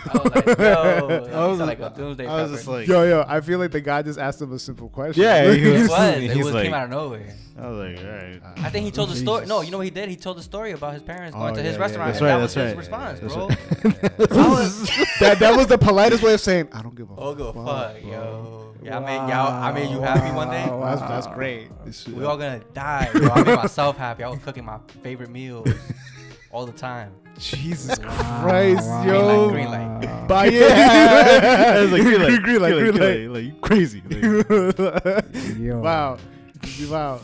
[0.14, 2.54] Oh, I was like, yo, I was- like a doomsday I was prepper.
[2.54, 5.22] just like, Yo, yo, I feel like the guy just asked him a simple question.
[5.22, 6.16] Yeah, he it was- was.
[6.18, 7.34] It was like- came out of nowhere.
[7.58, 8.40] I was like, all right.
[8.56, 9.44] I think he told the story.
[9.46, 10.08] No, you know what he did?
[10.08, 12.14] He told the story about his parents going Oh, to his yeah, yeah, restaurant.
[12.14, 12.38] That's and right.
[12.38, 13.48] That That's was his right.
[13.48, 14.28] response, That's bro.
[14.30, 14.46] right.
[14.46, 14.86] I was-
[15.20, 18.02] that that was the politest way of saying I don't give a Oh, fuck, fuck,
[18.04, 18.74] yo.
[18.82, 19.62] Yeah, I made y'all.
[19.62, 20.66] I made you happy one day.
[20.66, 21.68] That's, that's great.
[22.12, 23.10] We all gonna die.
[23.12, 23.28] Bro.
[23.28, 24.24] I made myself happy.
[24.24, 25.68] I was cooking my favorite meals
[26.52, 27.12] all the time.
[27.38, 29.50] Jesus Christ, wow, yo.
[29.50, 30.26] Green light, green wow.
[30.26, 33.28] Buy I was like, green, green light, green light, green light.
[33.30, 34.02] like you crazy.
[34.08, 35.24] Like,
[35.58, 36.18] Yo, Wow.
[36.88, 37.20] Wow.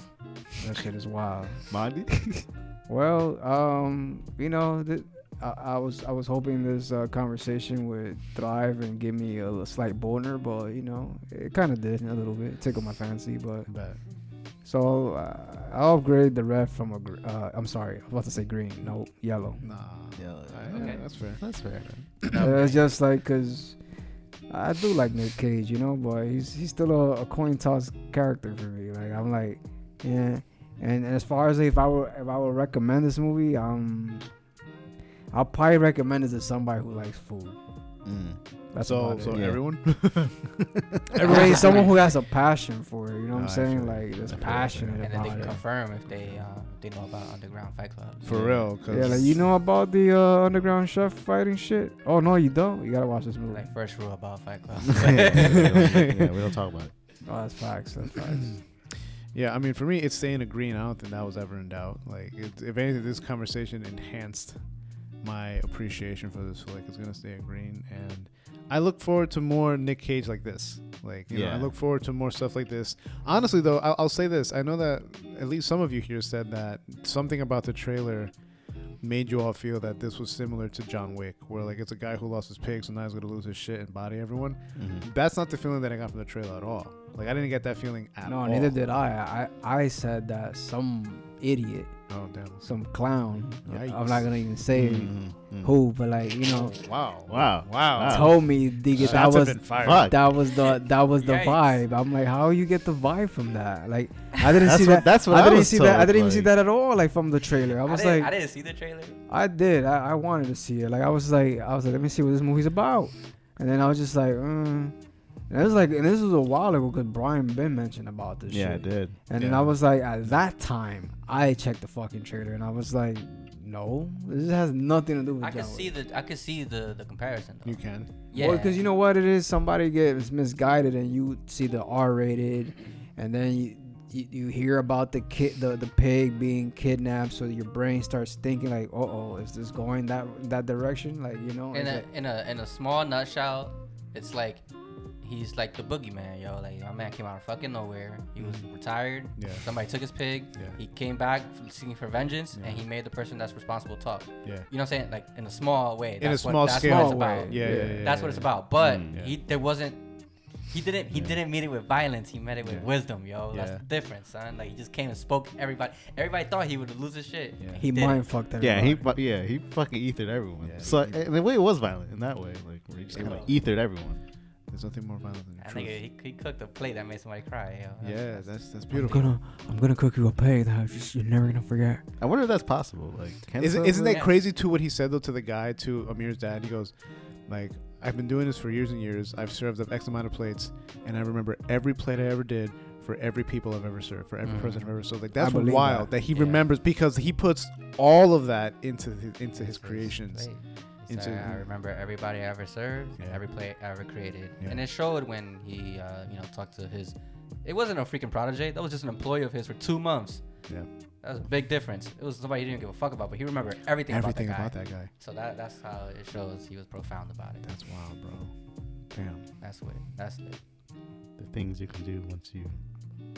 [0.66, 1.46] that shit is wild.
[1.70, 2.44] Mondi?
[2.88, 5.02] Well, um, you know, th-
[5.42, 9.44] I, I was I was hoping this uh, conversation would thrive and give me a,
[9.50, 12.94] little slight boner, but you know, it kind of did a little bit, tickled my
[12.94, 13.36] fancy.
[13.36, 13.94] But Bet.
[14.68, 16.98] So uh, I'll upgrade the red from a.
[16.98, 18.70] Gr- uh, I'm sorry, I was about to say green.
[18.84, 19.56] No, yellow.
[19.62, 19.76] Nah.
[20.20, 20.96] Yeah, Alright, okay.
[21.00, 21.34] That's fair.
[21.40, 21.82] That's fair.
[22.34, 23.76] Uh, it's just like cause
[24.52, 27.90] I do like Nick Cage, you know, but he's he's still a, a coin toss
[28.12, 28.90] character for me.
[28.90, 29.58] Like I'm like,
[30.04, 30.38] yeah.
[30.82, 34.18] And as far as if I were if I would recommend this movie, um,
[35.32, 37.48] I'll probably recommend it to somebody who likes food.
[38.06, 38.34] Mm.
[38.78, 39.40] That's so, so it.
[39.40, 39.46] Yeah.
[39.46, 39.76] everyone.
[41.14, 43.14] I mean, someone who has a passion for it.
[43.20, 43.78] You know what No, I'm saying?
[43.80, 43.88] feel.
[43.88, 44.44] Like, that's I feel you, I feel you.
[44.44, 45.44] passionate And then they can it.
[45.44, 48.14] confirm if they uh, they know about Underground Fight Club.
[48.22, 48.44] For Yeah.
[48.44, 48.76] real.
[48.84, 51.92] Cause Yeah, like you know about the uh, underground chef fighting shit.
[52.06, 52.84] Oh no, you don't.
[52.84, 53.54] You gotta watch this movie.
[53.54, 54.80] Like first rule about Fight Club.
[55.02, 56.92] yeah, yeah, we don't talk about it.
[57.30, 57.92] Oh, that's facts.
[57.94, 58.46] That's facts.
[59.34, 60.74] Yeah, I mean, for me, it's staying a green.
[60.74, 62.00] I don't think that was ever in doubt.
[62.06, 64.54] Like, it, if anything, this conversation enhanced
[65.24, 66.64] my appreciation for this.
[66.66, 68.28] So, like, it's gonna stay a green, and
[68.70, 70.80] I look forward to more Nick Cage like this.
[71.02, 72.96] Like, you know, I look forward to more stuff like this.
[73.24, 75.02] Honestly, though, I'll, I'll say this: I know that
[75.38, 78.30] at least some of you here said that something about the trailer
[79.00, 81.96] made you all feel that this was similar to John Wick, where like it's a
[81.96, 84.56] guy who lost his pig, so now he's gonna lose his shit and body everyone.
[84.78, 85.14] Mhm.
[85.14, 86.90] That's not the feeling that I got from the trailer at all.
[87.14, 88.46] Like, I didn't get that feeling at No, all.
[88.46, 89.48] No, neither did I.
[89.64, 92.46] I I said that some idiot, Oh damn.
[92.60, 93.50] some clown.
[93.72, 95.62] I'm not gonna even say Mm, mm.
[95.64, 97.24] who, but like you know, Wow.
[97.28, 97.64] Wow.
[97.70, 98.00] Wow.
[98.00, 98.16] Wow.
[98.16, 99.86] told me digga, that was been fired.
[99.86, 100.10] Fuck.
[100.12, 101.44] that was the that was the Yikes.
[101.44, 101.92] vibe.
[101.92, 103.88] I'm like, how you get the vibe from that?
[103.90, 105.04] Like, I didn't see what- that.
[105.04, 106.00] that's what I I didn't was see that.
[106.00, 106.96] I didn't even see that at all.
[106.96, 109.02] Like from the trailer, I I was didn't, like, I didn't see the trailer.
[109.30, 109.84] I did.
[109.84, 110.90] I, I wanted to see it.
[110.90, 113.08] Like I was like, I was like, let me see what this movie's about.
[113.60, 114.92] And then I was just like, mm.
[115.50, 118.40] And it was like, and this was a while ago because Brian Ben mentioned about
[118.40, 119.10] this Yeah, I did.
[119.30, 122.70] And then I was like, at that time, I checked the fucking trailer and I
[122.70, 123.16] was like,
[123.64, 125.44] no, this has nothing to do with.
[125.44, 127.70] I could John see the I can see the the comparison though.
[127.70, 128.08] You can.
[128.32, 131.82] Yeah, Well, because you know what it is, somebody gets misguided and you see the
[131.84, 132.72] R-rated,
[133.16, 133.76] and then you.
[134.10, 138.36] You, you hear about the kid, the, the pig being kidnapped, so your brain starts
[138.36, 141.96] thinking like, "Uh oh, is this going that that direction?" Like you know, in a
[141.96, 143.70] like- in a in a small nutshell,
[144.14, 144.56] it's like
[145.28, 146.60] he's like the boogeyman, yo.
[146.62, 148.18] Like my man came out of fucking nowhere.
[148.34, 149.28] He was retired.
[149.38, 149.48] Yeah.
[149.64, 150.44] Somebody took his pig.
[150.58, 150.66] Yeah.
[150.78, 152.68] He came back seeking for vengeance, Yeah.
[152.68, 154.22] and he made the person that's responsible talk.
[154.26, 154.32] Yeah.
[154.44, 155.10] You know what I'm saying?
[155.10, 156.16] Like in a small way.
[156.16, 156.82] In a That's what- small that's.
[156.84, 157.16] What it's way.
[157.16, 157.52] about.
[157.52, 158.04] Yeah, yeah, yeah.
[158.04, 158.70] That's what it's about.
[158.70, 159.16] But Mm.
[159.16, 159.22] Yeah.
[159.24, 159.94] he there wasn't.
[160.70, 161.08] He didn't.
[161.08, 161.26] He Yeah.
[161.28, 162.28] didn't meet it with violence.
[162.28, 162.80] He met it with Yeah.
[162.80, 163.52] wisdom, yo.
[163.56, 164.58] That's the difference, son.
[164.58, 165.50] Like he just came and spoke.
[165.50, 165.94] to Everybody.
[166.16, 167.54] Everybody thought he would lose his shit.
[167.58, 167.72] Yeah.
[167.80, 168.06] he didn't.
[168.10, 168.66] mind fucked everybody.
[168.66, 170.68] Yeah, he fu- yeah he fucking ethered everyone.
[170.68, 173.04] Yeah, so he- in a way, it was violent in that way, like where he
[173.04, 174.20] just It kind of ethered everyone.
[174.70, 175.84] There's nothing more violent than the That truth.
[175.86, 178.08] nigga, he, he cooked a plate that made somebody cry, yo.
[178.08, 179.18] yeah, that's that's beautiful.
[179.18, 179.22] I'm beautiful.
[179.22, 179.40] gonna,
[179.70, 182.00] I'm gonna cook you a plate that just you're never gonna forget.
[182.22, 183.14] I wonder if that's possible.
[183.18, 184.20] Like, isn't isn't that Yeah.
[184.20, 184.68] crazy too?
[184.68, 186.92] What he said though to the guy to Amir's dad, he goes,
[187.48, 189.34] like, I've been doing this for years and years.
[189.36, 190.70] I've served up X amount of plates,
[191.06, 192.70] and I remember every plate I ever did
[193.02, 194.60] for every people I've ever served, for every Mhm.
[194.60, 195.22] person I've ever served.
[195.22, 196.10] Like that's wild that.
[196.10, 196.40] that, he Yeah.
[196.40, 197.66] remembers because he puts
[197.96, 200.46] all of that into his, into his creations.
[200.46, 200.56] Wait.
[201.08, 203.26] He Into- said, I remember everybody I ever served, Yeah.
[203.32, 204.68] every play I ever created, Yeah.
[204.70, 207.14] and it showed when he, uh, you know, talked to his.
[207.64, 208.70] It wasn't a freaking protege.
[208.72, 210.42] That was just an employee of his for two months.
[210.72, 210.82] Yeah,
[211.22, 212.06] That was a big difference.
[212.08, 214.60] It was somebody he didn't give a fuck about, but he remembered everything, everything about
[214.60, 214.84] about that guy.
[214.84, 215.10] About that guy.
[215.18, 217.62] So that that's how it shows he was profound about it.
[217.62, 218.30] That's wild, bro.
[219.16, 219.44] Damn.
[219.60, 219.94] That's what.
[220.16, 220.60] That's it.
[221.38, 222.68] the things you can do once you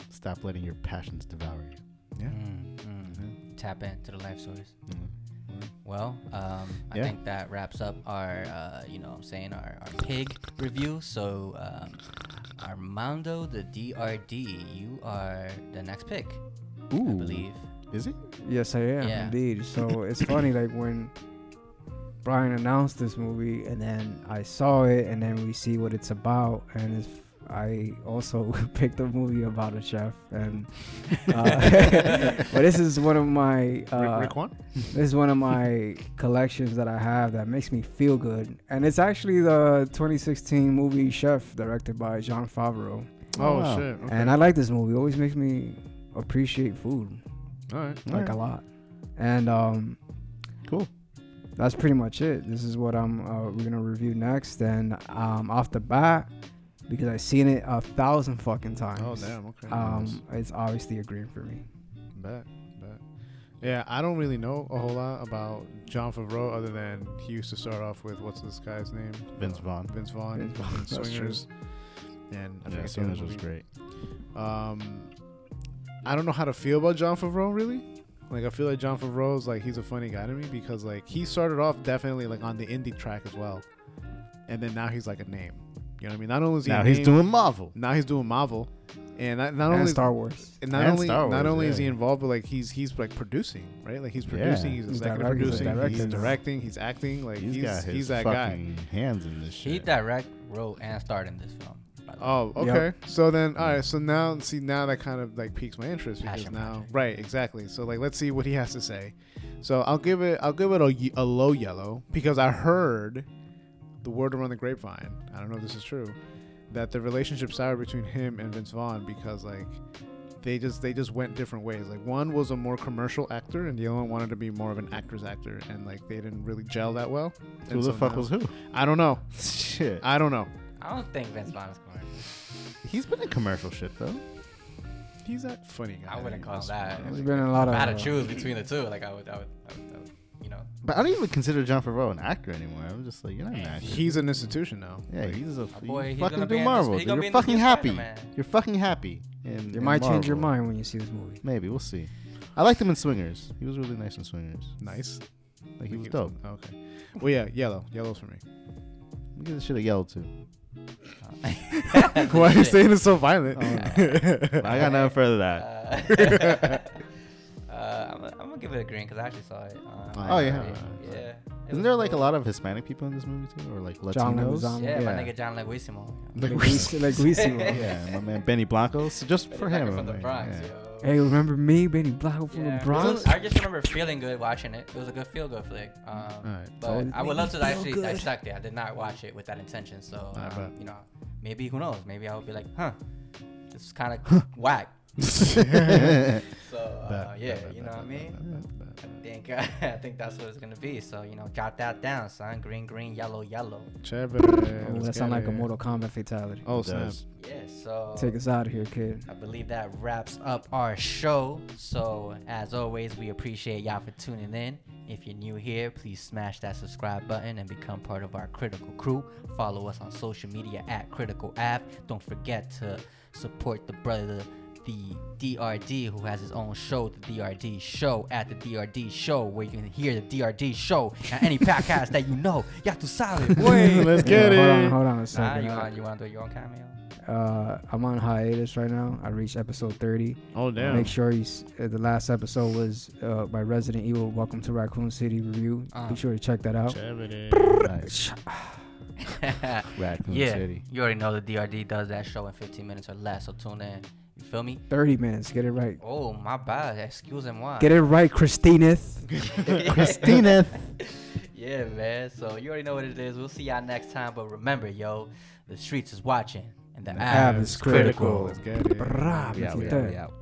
[0.09, 1.77] stop letting your passions devour you?
[2.19, 2.29] Yeah.
[2.29, 3.15] Mm, mm.
[3.15, 3.57] Mhm.
[3.57, 4.73] Tap into the life source.
[4.89, 5.07] Mhm.
[5.85, 7.03] Well, um, I Yeah.
[7.03, 10.99] think that wraps up our, uh, you know, what I'm saying our, our pig review.
[11.01, 11.97] So, um,
[12.67, 14.33] Armando the DRD,
[14.75, 16.27] you are the next pick,
[16.91, 17.53] I believe.
[17.93, 18.15] is it?
[18.47, 19.23] Yes, I am Yeah.
[19.25, 19.65] indeed.
[19.65, 21.09] So it's funny, like when
[22.23, 26.11] Brian announced this movie, and then I saw it, and then we see what it's
[26.11, 27.09] about, and it's.
[27.51, 30.65] I also picked a movie about a chef, and
[31.35, 31.51] uh,
[32.53, 36.75] but this is one of my uh, Rick, Rick this is one of my collections
[36.75, 41.55] that I have that makes me feel good, and it's actually the 2016 movie Chef,
[41.55, 43.05] directed by Jon Favreau.
[43.39, 43.75] Oh, wow.
[43.75, 43.95] shit.
[44.03, 44.07] Okay.
[44.15, 44.93] And I like this movie.
[44.93, 45.75] It always makes me
[46.15, 47.09] appreciate food
[47.73, 48.07] all right.
[48.07, 48.63] like a lot.
[49.17, 49.97] And um,
[50.67, 50.87] Cool.
[51.55, 52.49] that's pretty much it.
[52.49, 54.61] This is what I'm uh, we're gonna review next.
[54.61, 56.29] And um, off the bat,
[56.91, 58.99] because I've seen it a thousand fucking times.
[59.01, 59.45] Oh damn.
[59.47, 59.67] Okay.
[59.69, 59.73] nice.
[60.11, 61.63] Um, it's obviously a green for me.
[62.17, 62.43] Bet,
[62.81, 62.99] bet.
[63.61, 67.49] Yeah, I don't really know a whole lot about Jon Favreau other than he used
[67.51, 69.13] to start off with what's this guy's name?
[69.39, 69.87] Vince Vaughn.
[69.87, 70.39] Vince Vaughn.
[70.39, 71.05] Vince Vaughn, in that's true.
[71.05, 71.47] Swingers.
[72.33, 73.63] And I Yeah, forget Swingers was great.
[74.35, 75.09] Um,
[76.05, 77.81] I don't know how to feel about Jon Favreau really.
[78.29, 80.83] Like I feel like Jon Favreau is like he's a funny guy to me because
[80.83, 83.61] like he started off definitely like on the indie track as well,
[84.49, 85.53] and then now he's like a name.
[86.01, 86.29] You know what I mean?
[86.29, 87.71] Not only is he Now he's doing Marvel.
[87.75, 88.67] now he's doing Marvel,
[89.19, 90.57] and not, not and only Star Wars.
[90.63, 92.97] and not And only Star not Wars, only is he involved, but like he's he's
[92.97, 94.01] like producing, right?
[94.01, 96.23] Like he's producing, he's, He's executive direct- he's a producing, he's, director now.
[96.23, 97.23] directing, he's acting.
[97.23, 98.49] Like he's he's got his he's that guy.
[98.49, 99.73] fucking hands in this shit.
[99.73, 101.77] He direct, wrote, and starred in this film.
[102.07, 102.25] by the way.
[102.25, 102.75] Oh, Yep.
[102.75, 102.97] okay.
[103.05, 103.85] So then, all right.
[103.85, 106.89] So now, see, now that kind of like piques my interest because Passion now, project.
[106.93, 107.67] right, exactly.
[107.67, 109.13] So like, let's see what he has to say.
[109.61, 113.23] So I'll give it, I'll give it a, a low yellow because I heard
[114.03, 115.09] the word around the grapevine.
[115.35, 116.11] I don't know if this is true,
[116.73, 119.67] that the relationship soured between him and Vince Vaughn because like
[120.41, 121.85] they just they just went different ways.
[121.87, 124.71] Like one was a more commercial actor, and the other one wanted to be more
[124.71, 127.31] of an actor's actor, and like they didn't really gel that well.
[127.67, 128.41] Who And the so fuck now- was who?
[128.73, 129.19] I don't know.
[129.39, 129.99] Shit.
[130.03, 130.47] I don't know.
[130.81, 132.09] I don't think Vince Vaughn is commercial.
[132.89, 134.15] He's been in commercial shit though.
[135.27, 136.15] He's that funny guy.
[136.15, 136.97] I wouldn't call him that.
[136.97, 137.11] funny.
[137.11, 137.75] There's been a lot of.
[137.75, 139.95] I had uh, to choose between the two, like I would, I would, I would,
[139.95, 140.13] I would you
[140.51, 140.61] know.
[140.83, 142.83] But I don't even consider Jon Favreau an actor anymore.
[142.89, 143.85] I'm just like, you're not an actor.
[143.85, 145.01] He's an institution now.
[145.13, 146.91] yeah, Like, he's a boy, he's fucking gonna be do in Marvel.
[146.93, 147.07] this- he dude.
[147.09, 147.89] gonna be You're in the fucking new happy.
[147.89, 148.17] Spider-Man.
[148.35, 149.21] You're fucking happy.
[149.43, 151.39] In, You in might change your mind when you see this movie.
[151.43, 152.07] Maybe we'll see.
[152.55, 153.51] I liked him in Swingers.
[153.59, 154.63] He was really nice in Swingers.
[154.79, 155.19] nice.
[155.79, 156.33] Like he was Like, dope.
[156.45, 156.75] Okay.
[157.19, 157.85] Well, yeah, yellow.
[157.91, 158.37] Yellow's for me.
[159.37, 160.23] We give the shit a yellow too.
[162.31, 163.57] Why are you saying it's so violent?
[163.61, 166.63] I got nothing further than that.
[166.63, 166.77] Uh,
[167.81, 169.75] Uh, I'm, gonna- I'm gonna give it a green because I actually saw it.
[169.77, 170.63] Um, Oh, yeah.
[171.11, 171.33] yeah.
[171.67, 173.99] Isn't was there like a lot of Hispanic people in this movie too, or like
[174.01, 174.59] Latinos?
[174.61, 174.83] Leguizamo.
[174.83, 176.13] Yeah, my nigga John Leguizamo.
[176.37, 176.99] Leguizamo.
[177.05, 177.59] Leguizamo.
[177.59, 179.09] yeah, my man Benny Blanco.
[179.09, 180.67] So just for him, from the like, Bronx, yeah.
[180.67, 180.73] yo.
[181.03, 182.77] Hey, remember me, Benny Blanco from Yeah.
[182.77, 183.25] the Bronx?
[183.25, 184.87] I just remember feeling good watching it.
[184.89, 185.91] It was a good feel good flick.
[186.07, 186.69] Um, Alright.
[186.79, 188.03] But So I would love to actually good.
[188.03, 188.53] dissect it.
[188.53, 190.01] I did not watch it with that intention.
[190.03, 190.97] So, um, you know,
[191.41, 191.97] maybe, who knows?
[192.05, 192.91] Maybe I would be like, huh,
[193.71, 194.93] this is kind of whack.
[196.71, 198.63] So, uh, yeah, you know what I mean?
[199.03, 199.49] I think,
[199.81, 201.01] I think that's what it's going to be.
[201.01, 202.61] So, you know, jot that down, son.
[202.61, 203.81] Green, green, yellow, yellow.
[204.03, 204.39] Chévere.
[204.41, 205.51] Oh, that sound get like a.
[205.51, 206.63] Mortal Kombat fatality.
[206.65, 207.11] Oh snap!
[207.45, 208.15] Yeah, so.
[208.17, 209.25] Take us out of here, kid.
[209.27, 211.59] I believe that wraps up our show.
[211.75, 214.79] So, as always, we appreciate y'all for tuning in.
[215.09, 218.87] If you're new here, please smash that subscribe button and become part of our critical
[218.97, 219.25] crew.
[219.57, 221.83] Follow us on social media at Critical App.
[222.07, 222.97] Don't forget to
[223.33, 224.41] support the brother,
[224.85, 229.65] the DRD, who has his own show, the DRD Show, at the DRD Show, where
[229.65, 232.63] you can hear the DRD Show and any podcast that you know.
[232.83, 234.03] Ya tu sabes, boy.
[234.03, 234.55] Let's Yeah, it.
[234.55, 235.63] hold on, hold on a Nah, second.
[235.65, 236.85] you want you want to do your own cameo?
[237.27, 239.17] Uh, I'm on hiatus right now.
[239.23, 240.35] I reached episode 30.
[240.55, 240.95] Oh damn!
[240.97, 241.41] Make sure you.
[241.41, 244.31] S- uh, the last episode was uh, by Resident Evil.
[244.31, 245.85] Welcome to Raccoon City review.
[245.93, 246.09] Uh.
[246.09, 246.95] Be sure to check that out.
[246.95, 247.87] Chévere.
[247.87, 248.31] Nice.
[249.99, 250.83] Raccoon yeah, City.
[250.91, 253.81] you already know the DRD does that show in 15 minutes or less, so tune
[253.81, 254.01] in.
[254.41, 254.79] You feel me?
[254.89, 255.51] 30 minutes.
[255.51, 255.97] Get it right.
[256.03, 256.97] Oh, my bad.
[256.97, 257.77] Excuse moi.
[257.79, 258.97] Get it right, Christina.
[259.89, 260.65] Christina.
[261.55, 262.29] yeah, man.
[262.29, 263.37] So you already know what it is.
[263.37, 264.33] We'll see y'all next time.
[264.35, 265.29] But remember, yo,
[265.67, 266.65] the streets is watching,
[266.95, 268.45] and the, The app app is is critical.
[268.45, 268.45] critical.
[268.45, 268.97] Let's get it.
[268.97, 270.33] Brah, Yeah, we out, we out.